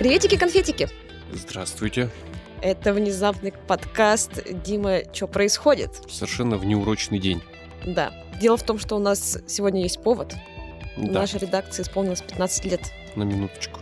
Приветики-конфетики! 0.00 0.88
Здравствуйте. 1.30 2.08
Это 2.62 2.94
внезапный 2.94 3.52
подкаст 3.52 4.42
«Дима, 4.64 5.00
что 5.12 5.26
происходит?» 5.26 5.90
Совершенно 6.08 6.56
внеурочный 6.56 7.18
день. 7.18 7.42
Да. 7.84 8.10
Дело 8.40 8.56
в 8.56 8.62
том, 8.62 8.78
что 8.78 8.96
у 8.96 8.98
нас 8.98 9.36
сегодня 9.46 9.82
есть 9.82 10.02
повод. 10.02 10.34
Да, 10.96 11.20
Нашей 11.20 11.40
редакции 11.40 11.82
исполнилось 11.82 12.22
15 12.22 12.64
лет. 12.64 12.80
на 13.14 13.24
минуточку. 13.24 13.80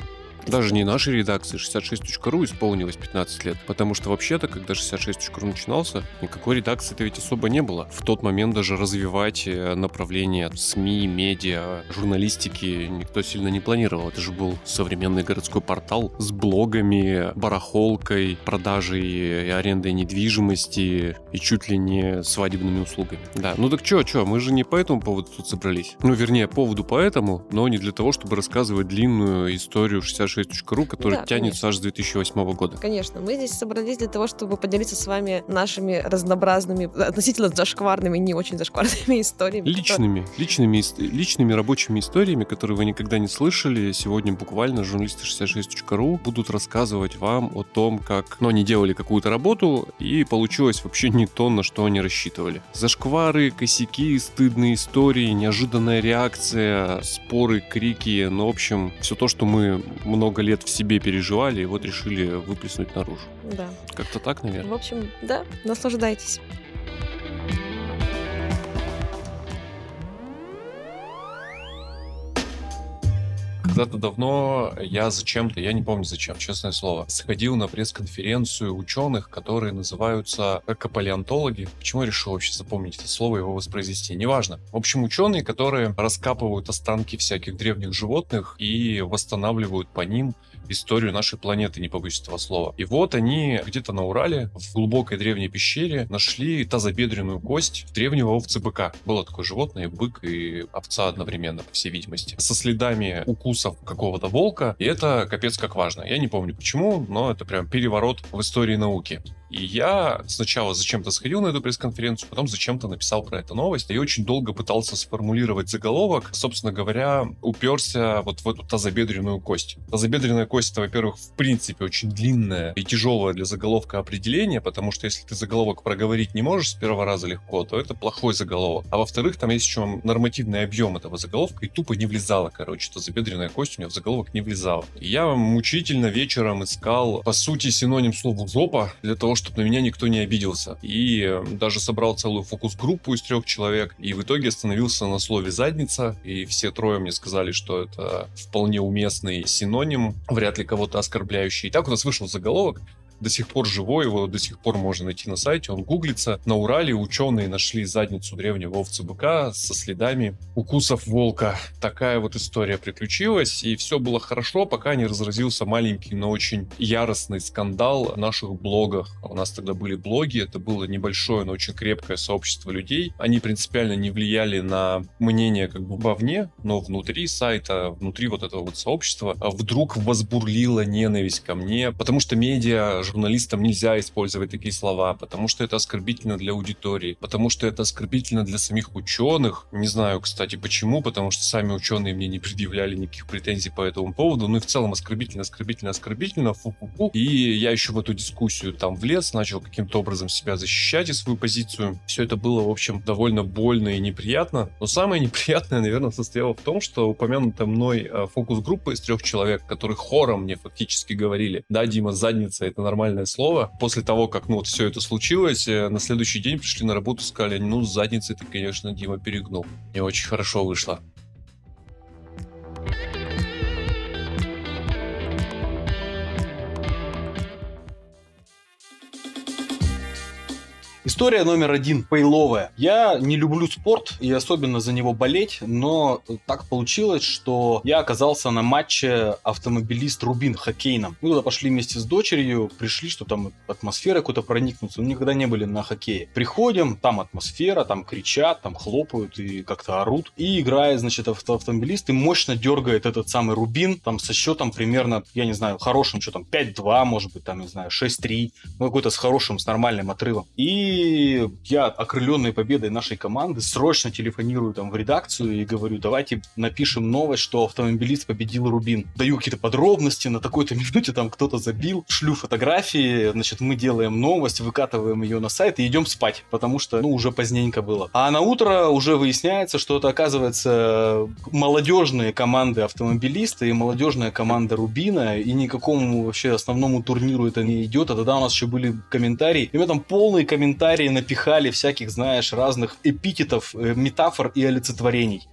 Даже 0.49 0.73
не 0.73 0.85
нашей 0.85 1.15
редакции, 1.15 1.59
66.ru 1.59 2.45
исполнилось 2.45 2.97
15 2.97 3.45
лет. 3.45 3.57
Потому 3.67 3.95
что 3.95 4.11
вообще-то, 4.11 4.49
когда 4.49 4.75
66.ru 4.75 5.47
начинался, 5.47 6.05
никакой 6.23 6.57
редакции-то 6.57 7.05
ведь 7.05 7.19
особо 7.19 7.49
не 7.49 7.63
было. 7.63 7.89
В 7.93 8.03
тот 8.03 8.23
момент 8.23 8.55
даже 8.55 8.77
развивать 8.77 9.47
э, 9.47 9.75
направление 9.75 10.51
СМИ, 10.55 11.07
медиа, 11.07 11.83
журналистики 11.91 12.89
никто 12.91 13.23
сильно 13.23 13.49
не 13.49 13.61
планировал. 13.61 14.09
Это 14.09 14.21
же 14.21 14.33
был 14.33 14.59
современный 14.65 15.23
городской 15.23 15.61
портал 15.61 16.13
с 16.19 16.33
блогами, 16.33 17.33
барахолкой, 17.35 18.39
продажей 18.45 19.03
и 19.03 19.51
арендой 19.51 19.93
недвижимости 19.93 21.17
и 21.33 21.39
чуть 21.39 21.69
ли 21.69 21.79
не 21.79 22.23
свадебными 22.23 22.81
услугами. 22.81 23.21
Да, 23.35 23.55
ну 23.57 23.69
так 23.69 23.83
чё, 23.83 24.03
чё, 24.03 24.25
мы 24.25 24.41
же 24.41 24.53
не 24.53 24.65
по 24.65 24.77
этому 24.77 25.01
поводу 25.01 25.29
тут 25.37 25.47
собрались. 25.47 25.97
Ну, 26.03 26.13
вернее, 26.15 26.49
поводу 26.49 26.85
поэтому, 26.85 27.45
но 27.51 27.69
не 27.69 27.79
для 27.79 27.93
того, 27.93 28.13
чтобы 28.13 28.37
рассказывать 28.37 28.89
длинную 28.89 29.55
историю 29.55 30.03
66.ru, 30.43 30.87
которая 30.87 31.21
Да, 31.21 31.27
тянется 31.27 31.69
аж 31.69 31.77
с 31.77 31.81
2008 31.81 32.53
года. 32.55 32.77
Конечно, 32.77 33.21
мы 33.21 33.35
здесь 33.35 33.53
собрались 33.53 33.99
для 33.99 34.09
того, 34.09 34.27
чтобы 34.27 34.57
поделиться 34.57 34.97
с 34.97 35.07
вами 35.07 35.45
нашими 35.49 36.03
разнообразными, 36.05 36.87
относительно 37.01 37.49
зашкварными, 37.49 38.19
не 38.19 38.35
очень 38.35 38.59
зашкварными 38.59 39.21
историями. 39.21 39.71
которые- 39.71 39.79
Личными, 39.79 40.27
личными, 40.39 40.83
личными 40.99 41.53
рабочими 41.53 42.01
историями, 42.01 42.45
которые 42.45 42.77
вы 42.77 42.85
никогда 42.85 43.19
не 43.19 43.29
слышали, 43.29 43.93
сегодня 43.93 44.33
буквально 44.33 44.85
журналисты 44.85 45.25
66.ru 45.25 46.21
будут 46.23 46.51
рассказывать 46.51 47.17
вам 47.17 47.51
о 47.55 47.63
том, 47.63 47.99
как 47.99 48.41
ну, 48.41 48.49
они 48.49 48.65
делали 48.65 48.93
какую-то 48.93 49.31
работу, 49.31 49.89
и 49.99 50.25
получилось 50.25 50.83
вообще 50.85 51.11
не 51.11 51.27
то, 51.27 51.51
на 51.51 51.63
что 51.63 51.85
они 51.85 52.01
рассчитывали. 52.01 52.63
Зашквары, 52.73 53.51
косяки, 53.51 54.19
стыдные 54.19 54.75
истории, 54.75 55.29
неожиданная 55.31 56.01
реакция, 56.01 57.01
споры, 57.03 57.61
крики, 57.61 58.29
ну, 58.31 58.47
в 58.47 58.51
общем, 58.51 58.93
все 59.01 59.15
то, 59.15 59.29
что 59.29 59.47
мы 59.47 59.83
много 60.05 60.28
лет 60.37 60.63
в 60.63 60.69
себе 60.69 60.99
переживали, 61.01 61.63
и 61.63 61.65
вот 61.65 61.85
решили 61.85 62.27
выплеснуть 62.27 62.95
наружу. 62.95 63.27
Да. 63.45 63.69
Как-то 63.95 64.19
так, 64.19 64.43
наверное. 64.43 64.71
В 64.71 64.75
общем, 64.75 65.11
да, 65.23 65.45
наслаждайтесь. 65.65 66.41
Когда-то 73.79 73.99
давно 73.99 74.75
я 74.81 75.09
зачем-то, 75.09 75.61
я 75.61 75.73
не 75.73 75.83
помню 75.83 76.03
зачем, 76.03 76.37
честное 76.37 76.73
слово, 76.73 77.05
сходил 77.07 77.55
на 77.55 77.69
пресс-конференцию 77.69 78.75
ученых, 78.75 79.31
которые 79.31 79.73
называются 79.73 80.65
экопалеонтологи. 80.67 81.69
Почему 81.79 82.03
я 82.03 82.09
решил 82.09 82.33
вообще 82.33 82.53
запомнить 82.53 82.97
это 82.97 83.07
слово 83.07 83.37
его 83.37 83.55
воспроизвести? 83.55 84.17
Неважно. 84.17 84.59
В 84.73 84.77
общем, 84.77 85.05
ученые, 85.05 85.45
которые 85.45 85.95
раскапывают 85.97 86.69
останки 86.69 87.17
всяких 87.17 87.57
древних 87.57 87.95
животных 87.95 88.57
и 88.59 89.01
восстанавливают 89.01 89.89
по 89.91 90.01
ним 90.01 90.35
историю 90.69 91.13
нашей 91.13 91.39
планеты, 91.39 91.81
не 91.81 91.89
побоюсь 91.89 92.21
этого 92.21 92.37
слова. 92.39 92.75
И 92.77 92.85
вот 92.85 93.15
они 93.15 93.61
где-то 93.65 93.93
на 93.93 94.05
Урале, 94.05 94.51
в 94.55 94.73
глубокой 94.75 95.19
древней 95.19 95.49
пещере, 95.49 96.07
нашли 96.11 96.65
тазобедренную 96.65 97.41
кость 97.41 97.87
древнего 97.93 98.31
овцы-быка. 98.31 98.93
Было 99.05 99.25
такое 99.25 99.45
животное, 99.45 99.89
бык 99.89 100.23
и 100.23 100.67
овца 100.73 101.09
одновременно, 101.09 101.63
по 101.63 101.73
всей 101.73 101.91
видимости. 101.91 102.35
Со 102.39 102.55
следами 102.55 103.23
укусов 103.27 103.79
какого-то 103.85 104.29
волка, 104.29 104.77
и 104.79 104.85
это 104.85 105.27
капец 105.29 105.59
как 105.59 105.77
важно. 105.77 106.03
Я 106.03 106.19
не 106.19 106.29
помню 106.29 106.55
почему, 106.55 107.05
но 107.09 107.31
это 107.31 107.45
прям 107.45 107.69
переворот 107.69 108.23
в 108.33 108.41
истории 108.41 108.77
науки. 108.77 109.23
И 109.51 109.65
я 109.65 110.23
сначала 110.27 110.75
зачем-то 110.75 111.11
сходил 111.11 111.41
на 111.41 111.49
эту 111.49 111.61
пресс-конференцию, 111.61 112.29
потом 112.29 112.49
зачем-то 112.49 112.89
написал 112.89 113.23
про 113.23 113.41
эту 113.41 113.55
новость. 113.55 113.91
И 113.91 113.99
очень 113.99 114.25
долго 114.25 114.53
пытался 114.53 114.97
сформулировать 114.97 115.69
заголовок. 115.69 116.31
Собственно 116.33 116.73
говоря, 116.73 117.27
уперся 117.43 118.23
вот 118.23 118.41
в 118.41 118.49
эту 118.49 118.63
тазобедренную 118.63 119.41
кость. 119.41 119.77
Тазобедренная 119.91 120.47
кость, 120.47 120.73
это, 120.73 120.83
во-первых, 120.83 121.17
в 121.17 121.33
принципе 121.33 121.85
очень 121.85 122.11
длинная 122.11 122.73
и 122.75 122.85
тяжелая 122.85 123.35
для 123.35 123.45
заголовка 123.45 123.99
определение, 123.99 124.61
потому 124.61 124.93
что 124.93 125.07
если 125.07 125.27
ты 125.27 125.35
заголовок 125.35 125.83
проговорить 125.83 126.35
не 126.35 126.43
можешь 126.43 126.71
с 126.71 126.75
первого 126.75 127.05
раза 127.05 127.27
легко, 127.27 127.65
то 127.65 127.79
это 127.79 127.95
плохой 127.95 128.35
заголовок. 128.35 128.87
А 128.91 128.99
во-вторых, 128.99 129.37
там 129.37 129.51
есть 129.51 129.67
еще 129.67 130.01
нормативный 130.05 130.65
объем 130.65 130.97
этого 130.97 131.17
заголовка, 131.17 131.65
и 131.65 131.69
тупо 131.69 131.95
не 131.95 132.07
влезала, 132.07 132.51
короче, 132.51 132.91
тазобедренная 132.93 133.49
кость 133.49 133.79
у 133.79 133.83
меня 133.83 133.89
в 133.89 133.95
заголовок 133.95 134.35
не 134.35 134.41
влезала. 134.41 134.85
И 135.01 135.09
я 135.09 135.27
мучительно 135.27 136.07
вечером 136.07 136.65
искал, 136.65 137.23
по 137.23 137.33
сути, 137.33 137.71
синоним 137.71 138.13
слову 138.13 138.47
«жопа», 138.47 138.93
для 139.03 139.15
того, 139.15 139.35
чтобы 139.39 139.63
на 139.63 139.67
меня 139.67 139.81
никто 139.81 140.07
не 140.09 140.19
обиделся. 140.19 140.79
И 140.83 141.23
э, 141.23 141.45
даже 141.53 141.81
собрал 141.81 142.17
целую 142.17 142.43
фокус-группу 142.43 143.15
из 143.15 143.23
трех 143.23 143.47
человек, 143.47 143.95
и 143.99 144.13
в 144.13 144.23
итоге 144.23 144.49
остановился 144.49 145.07
на 145.07 145.19
слове 145.19 145.51
«задница», 145.51 146.17
и 146.25 146.45
все 146.45 146.71
трое 146.71 146.99
мне 146.99 147.13
сказали, 147.13 147.53
что 147.53 147.83
это 147.83 148.29
вполне 148.37 148.81
уместный 148.81 149.47
синоним, 149.47 150.15
вряд 150.29 150.59
ли 150.59 150.65
кого-то 150.65 150.99
оскорбляющий. 150.99 151.69
И 151.69 151.73
так 151.73 151.89
у 151.89 151.91
нас 151.91 152.05
вышел 152.05 152.29
заголовок, 152.29 152.81
до 153.21 153.31
сих 153.31 153.49
пор 153.49 153.67
живой, 153.67 154.07
его 154.07 154.27
до 154.27 154.39
сих 154.39 154.59
пор 154.59 154.77
можно 154.77 155.07
найти 155.07 155.29
на 155.29 155.37
сайте, 155.37 155.73
он 155.73 155.83
гуглится. 155.83 156.41
На 156.45 156.57
Урале 156.57 156.95
ученые 156.95 157.49
нашли 157.49 157.85
задницу 157.85 158.37
древнего 158.37 158.77
овцы-быка 158.77 159.53
со 159.53 159.75
следами 159.75 160.37
укусов 160.55 161.07
волка. 161.07 161.59
Такая 161.81 162.19
вот 162.19 162.37
история 162.37 162.79
приключилась, 162.79 163.63
и 163.65 163.77
все 163.77 163.99
было 163.99 164.21
хорошо, 164.21 164.67
пока 164.67 164.95
не 164.95 165.07
разразился 165.07 165.65
маленький, 165.65 166.15
но 166.15 166.31
очень 166.31 166.69
яростный 166.79 167.41
скандал 167.41 168.13
в 168.15 168.19
наших 168.19 168.55
блогах. 168.55 169.15
У 169.23 169.35
нас 169.35 169.51
тогда 169.51 169.75
были 169.75 169.95
блоги, 169.95 170.43
это 170.43 170.59
было 170.59 170.85
небольшое, 170.85 171.45
но 171.45 171.53
очень 171.53 171.75
крепкое 171.75 172.17
сообщество 172.17 172.71
людей. 172.71 173.13
Они 173.19 173.41
принципиально 173.41 173.95
не 173.95 174.11
влияли 174.11 174.61
на 174.61 175.03
мнение 175.19 175.69
как 175.69 175.83
бы 175.83 175.97
вовне, 175.97 176.51
но 176.63 176.81
внутри 176.81 177.27
сайта, 177.27 177.91
внутри 177.91 178.29
вот 178.29 178.43
этого 178.43 178.65
вот 178.65 178.77
сообщества 178.77 179.37
вдруг 179.41 179.97
возбурлила 179.97 180.85
ненависть 180.85 181.41
ко 181.41 181.55
мне, 181.55 181.93
потому 181.93 182.21
что 182.21 182.37
медиа, 182.37 183.03
журналистам 183.09 183.63
нельзя 183.63 183.99
использовать 183.99 184.51
такие 184.51 184.73
слова, 184.73 185.15
потому 185.15 185.49
что 185.49 185.65
это 185.65 185.77
оскорбительно 185.77 186.37
для 186.37 186.53
аудитории, 186.53 187.17
потому 187.21 187.51
что 187.51 187.67
это 187.67 187.83
оскорбительно 187.83 188.45
для 188.45 188.59
самих 188.59 188.95
ученых. 188.95 189.67
Не 189.73 189.87
знаю, 189.87 190.21
кстати, 190.21 190.57
почему, 190.57 191.03
потому 191.03 191.31
что 191.31 191.45
сами 191.45 191.73
ученые 191.73 192.15
мне 192.15 192.29
не 192.29 192.39
предъявляли 192.39 192.97
никаких 192.97 193.27
претензий 193.27 193.71
по 193.71 193.83
этому 193.83 194.13
поводу, 194.13 194.49
ну 194.49 194.59
и 194.59 194.61
в 194.61 194.67
целом 194.67 194.93
оскорбительно, 194.93 195.43
оскорбительно, 195.43 195.91
оскорбительно, 195.91 196.55
фу-фу-фу. 196.55 197.11
И 197.15 197.53
я 197.53 197.71
еще 197.71 197.93
в 197.93 197.99
эту 197.99 198.15
дискуссию 198.15 198.73
там 198.73 198.95
влез, 198.95 199.33
начал 199.33 199.61
каким-то 199.61 200.01
образом 200.01 200.29
себя 200.29 200.57
защищать 200.57 201.09
и 201.09 201.13
свою 201.13 201.37
позицию. 201.37 201.99
Все 202.07 202.25
это 202.25 202.37
было, 202.37 202.63
в 202.63 202.71
общем, 202.71 203.03
довольно 203.05 203.45
больно 203.45 203.89
и 203.89 204.01
неприятно. 204.01 204.71
Но 204.81 204.87
самое 204.87 205.21
неприятное, 205.25 205.81
наверное, 205.81 206.11
состояло 206.11 206.55
в 206.55 206.61
том, 206.61 206.81
что 206.81 207.09
упомянутая 207.09 207.67
мной 207.67 208.09
э, 208.11 208.27
фокус-группа 208.33 208.91
из 208.91 209.01
трех 209.01 209.23
человек, 209.23 209.67
которые 209.67 209.97
хором 209.97 210.43
мне 210.43 210.57
фактически 210.57 211.15
говорили, 211.15 211.65
да, 211.69 211.87
Дима, 211.87 212.13
задница, 212.13 212.67
это 212.67 212.83
нормальное 212.99 213.27
слово. 213.27 213.71
После 213.79 214.03
того, 214.03 214.27
как, 214.27 214.49
ну, 214.49 214.57
вот 214.57 214.67
все 214.67 214.89
это 214.89 215.01
случилось, 215.01 215.69
э, 215.69 215.89
на 215.89 216.01
следующий 216.01 216.41
день 216.41 216.59
пришли 216.59 216.85
на 216.85 216.95
работу 216.95 217.23
сказали, 217.23 217.59
ну, 217.59 217.83
с 217.85 217.93
задницей 217.93 218.35
ты, 218.35 218.45
конечно, 218.45 218.93
Дима, 218.93 219.19
перегнул. 219.19 219.65
Не 219.95 220.01
очень 220.01 220.27
хорошо 220.27 220.65
вышло. 220.65 221.01
История 231.09 231.43
номер 231.43 231.71
один, 231.71 232.03
пейловая. 232.03 232.71
Я 232.77 233.19
не 233.19 233.37
люблю 233.37 233.67
спорт 233.67 234.13
и 234.21 234.31
особенно 234.31 234.79
за 234.79 234.93
него 234.93 235.15
болеть, 235.15 235.61
но 235.63 236.21
так 236.45 236.69
получилось, 236.69 237.23
что 237.23 237.81
я 237.83 238.01
оказался 238.01 238.51
на 238.51 238.61
матче 238.61 239.37
автомобилист 239.43 240.23
Рубин 240.23 240.55
хоккейном. 240.55 241.17
Мы 241.23 241.31
туда 241.31 241.41
пошли 241.41 241.71
вместе 241.71 241.99
с 241.99 242.05
дочерью, 242.05 242.71
пришли, 242.79 243.09
что 243.09 243.25
там 243.25 243.53
атмосфера 243.67 244.17
какой-то 244.17 244.43
проникнуться, 244.43 245.01
но 245.01 245.09
никогда 245.09 245.33
не 245.33 245.47
были 245.47 245.65
на 245.65 245.83
хоккее. 245.83 246.29
Приходим, 246.35 246.95
там 246.95 247.21
атмосфера, 247.21 247.85
там 247.85 248.05
кричат, 248.05 248.61
там 248.61 248.75
хлопают 248.75 249.39
и 249.39 249.63
как-то 249.63 250.03
орут. 250.03 250.31
И 250.37 250.61
играет, 250.61 251.01
значит, 251.01 251.27
авто- 251.27 251.55
автомобилист 251.55 252.11
и 252.11 252.13
мощно 252.13 252.55
дергает 252.55 253.07
этот 253.07 253.31
самый 253.31 253.55
Рубин, 253.57 253.99
там 253.99 254.19
со 254.19 254.35
счетом 254.35 254.73
примерно, 254.73 255.23
я 255.33 255.47
не 255.47 255.55
знаю, 255.55 255.79
хорошим 255.79 256.21
счетом 256.21 256.47
5-2, 256.53 257.07
может 257.07 257.33
быть, 257.33 257.45
там, 257.45 257.61
не 257.61 257.67
знаю, 257.67 257.91
6-3, 257.91 258.53
ну, 258.79 258.85
какой-то 258.89 259.09
с 259.09 259.17
хорошим, 259.17 259.59
с 259.59 259.65
нормальным 259.65 260.11
отрывом. 260.11 260.45
И 260.59 260.98
Я, 261.65 261.87
окрыленной 261.87 262.53
победой 262.53 262.91
нашей 262.91 263.17
команды, 263.17 263.61
срочно 263.61 264.11
телефонирую 264.11 264.75
там 264.75 264.91
в 264.91 264.97
редакцию 264.97 265.61
и 265.61 265.65
говорю, 265.65 265.99
давайте 265.99 266.43
напишем 266.57 267.11
новость, 267.11 267.43
что 267.43 267.65
автомобилист 267.65 268.27
победил 268.27 268.69
Рубин. 268.69 269.07
Даю 269.17 269.37
какие-то 269.37 269.59
подробности, 269.59 270.29
на 270.29 270.41
такой-то 270.41 270.75
минуте 270.75 271.13
там 271.13 271.31
кто-то 271.31 271.59
забил, 271.59 272.05
шлю 272.09 272.35
фотографии, 272.35 273.31
значит, 273.33 273.61
мы 273.61 273.77
делаем 273.77 274.21
новость, 274.21 274.61
выкатываем 274.61 275.23
ее 275.23 275.41
на 275.41 275.49
сайт 275.49 275.79
и 275.79 275.87
идем 275.87 276.07
спать, 276.07 276.45
потому 276.51 276.79
что, 276.79 277.01
ну, 277.01 277.11
уже 277.11 277.33
поздненько 277.33 277.83
было. 277.83 278.11
А 278.13 278.31
на 278.31 278.41
утро 278.41 278.87
уже 278.87 279.17
выясняется, 279.17 279.79
что 279.79 279.99
это, 279.99 280.09
оказывается, 280.09 281.29
молодежные 281.51 282.33
команды 282.33 282.83
автомобилиста 282.83 283.67
и 283.67 283.73
молодежная 283.73 284.31
команда 284.31 284.77
Рубина, 284.77 285.39
и 285.39 285.53
никакому 285.53 286.25
вообще 286.25 286.53
основному 286.53 287.03
турниру 287.03 287.47
это 287.47 287.63
не 287.63 287.85
идет, 287.85 288.11
а 288.11 288.17
тогда 288.17 288.37
у 288.37 288.41
нас 288.41 288.53
еще 288.53 288.67
были 288.67 288.97
комментарии, 289.09 289.69
и 289.73 289.79
мы 289.79 289.87
там 289.87 290.01
полные 290.01 290.47
комментарии 290.79 291.09
напихали 291.09 291.71
всяких, 291.71 292.11
знаешь, 292.11 292.53
разных 292.53 292.97
эпитетов, 293.03 293.75
э, 293.75 293.95
метафор 293.97 294.53
и 294.55 294.65
олицетворений. 294.65 295.49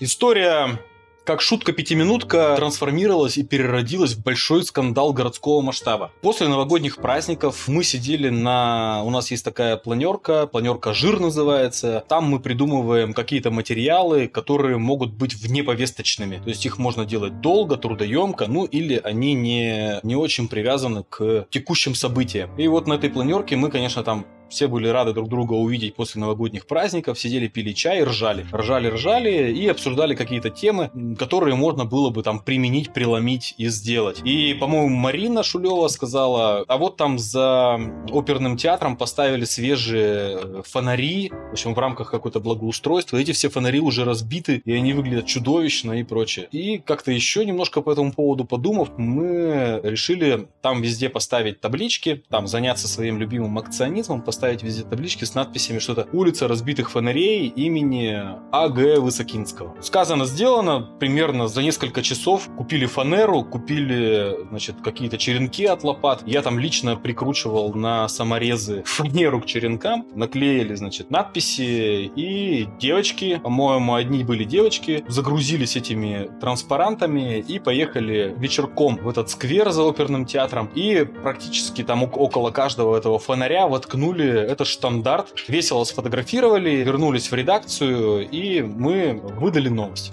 История 0.00 0.78
как 1.24 1.40
шутка-пятиминутка 1.40 2.54
трансформировалась 2.56 3.38
и 3.38 3.42
переродилась 3.42 4.12
в 4.14 4.22
большой 4.22 4.64
скандал 4.64 5.12
городского 5.12 5.60
масштаба. 5.60 6.10
После 6.22 6.48
новогодних 6.48 6.96
праздников 6.96 7.68
мы 7.68 7.84
сидели 7.84 8.28
на... 8.28 9.02
У 9.04 9.10
нас 9.10 9.30
есть 9.30 9.44
такая 9.44 9.76
планерка, 9.76 10.46
планерка 10.46 10.92
«Жир» 10.92 11.20
называется. 11.20 12.04
Там 12.08 12.24
мы 12.24 12.40
придумываем 12.40 13.12
какие-то 13.12 13.50
материалы, 13.50 14.28
которые 14.28 14.78
могут 14.78 15.12
быть 15.12 15.34
внеповесточными. 15.34 16.36
То 16.36 16.48
есть 16.48 16.64
их 16.66 16.78
можно 16.78 17.04
делать 17.04 17.40
долго, 17.40 17.76
трудоемко, 17.76 18.46
ну 18.46 18.64
или 18.64 19.00
они 19.02 19.34
не, 19.34 20.00
не 20.02 20.16
очень 20.16 20.48
привязаны 20.48 21.04
к 21.04 21.46
текущим 21.50 21.94
событиям. 21.94 22.50
И 22.58 22.66
вот 22.68 22.86
на 22.86 22.94
этой 22.94 23.10
планерке 23.10 23.56
мы, 23.56 23.70
конечно, 23.70 24.02
там 24.02 24.26
все 24.50 24.68
были 24.68 24.88
рады 24.88 25.12
друг 25.12 25.28
друга 25.28 25.54
увидеть 25.54 25.94
после 25.94 26.20
новогодних 26.20 26.66
праздников, 26.66 27.18
сидели, 27.18 27.48
пили 27.48 27.72
чай, 27.72 28.02
ржали. 28.02 28.44
Ржали, 28.52 28.88
ржали 28.88 29.52
и 29.52 29.68
обсуждали 29.68 30.14
какие-то 30.14 30.50
темы, 30.50 30.90
которые 31.18 31.54
можно 31.54 31.84
было 31.84 32.10
бы 32.10 32.22
там 32.22 32.40
применить, 32.40 32.92
преломить 32.92 33.54
и 33.56 33.68
сделать. 33.68 34.20
И, 34.24 34.54
по-моему, 34.54 34.88
Марина 34.88 35.42
Шулева 35.42 35.88
сказала, 35.88 36.64
а 36.66 36.76
вот 36.76 36.96
там 36.96 37.18
за 37.18 37.78
оперным 38.10 38.56
театром 38.56 38.96
поставили 38.96 39.44
свежие 39.44 40.38
э, 40.42 40.62
фонари, 40.66 41.30
в 41.30 41.52
общем, 41.52 41.74
в 41.74 41.78
рамках 41.78 42.10
какого-то 42.10 42.40
благоустройства. 42.40 43.16
Эти 43.16 43.32
все 43.32 43.48
фонари 43.48 43.80
уже 43.80 44.04
разбиты, 44.04 44.62
и 44.64 44.72
они 44.72 44.92
выглядят 44.92 45.26
чудовищно 45.26 45.92
и 45.92 46.02
прочее. 46.02 46.48
И 46.50 46.78
как-то 46.78 47.12
еще 47.12 47.44
немножко 47.44 47.82
по 47.82 47.92
этому 47.92 48.12
поводу 48.12 48.44
подумав, 48.44 48.90
мы 48.98 49.80
решили 49.84 50.48
там 50.60 50.82
везде 50.82 51.08
поставить 51.08 51.60
таблички, 51.60 52.22
там 52.28 52.46
заняться 52.46 52.88
своим 52.88 53.18
любимым 53.18 53.56
акционизмом, 53.58 54.22
поставить 54.22 54.39
везде 54.62 54.82
таблички 54.84 55.24
с 55.24 55.34
надписями 55.34 55.78
что-то 55.78 56.08
«Улица 56.12 56.48
разбитых 56.48 56.90
фонарей 56.90 57.48
имени 57.48 58.18
А.Г. 58.52 59.00
Высокинского». 59.00 59.74
Сказано, 59.80 60.24
сделано. 60.24 60.88
Примерно 60.98 61.48
за 61.48 61.62
несколько 61.62 62.02
часов 62.02 62.48
купили 62.56 62.86
фанеру, 62.86 63.44
купили, 63.44 64.36
значит, 64.48 64.76
какие-то 64.82 65.18
черенки 65.18 65.64
от 65.64 65.84
лопат. 65.84 66.22
Я 66.26 66.42
там 66.42 66.58
лично 66.58 66.96
прикручивал 66.96 67.74
на 67.74 68.08
саморезы 68.08 68.82
фанеру 68.86 69.40
к 69.40 69.46
черенкам, 69.46 70.06
наклеили, 70.14 70.74
значит, 70.74 71.10
надписи, 71.10 72.10
и 72.14 72.68
девочки, 72.78 73.40
по-моему, 73.42 73.94
одни 73.94 74.24
были 74.24 74.44
девочки, 74.44 75.04
загрузились 75.08 75.76
этими 75.76 76.30
транспарантами 76.40 77.38
и 77.40 77.58
поехали 77.58 78.34
вечерком 78.36 78.96
в 78.96 79.08
этот 79.08 79.30
сквер 79.30 79.70
за 79.70 79.82
оперным 79.82 80.24
театром, 80.24 80.70
и 80.74 81.04
практически 81.04 81.82
там 81.82 82.02
около 82.02 82.50
каждого 82.50 82.96
этого 82.96 83.18
фонаря 83.18 83.66
воткнули 83.66 84.29
это 84.32 84.64
штандарт, 84.64 85.32
весело 85.48 85.84
сфотографировали, 85.84 86.70
вернулись 86.70 87.30
в 87.30 87.34
редакцию, 87.34 88.28
и 88.28 88.62
мы 88.62 89.20
выдали 89.22 89.68
новость. 89.68 90.12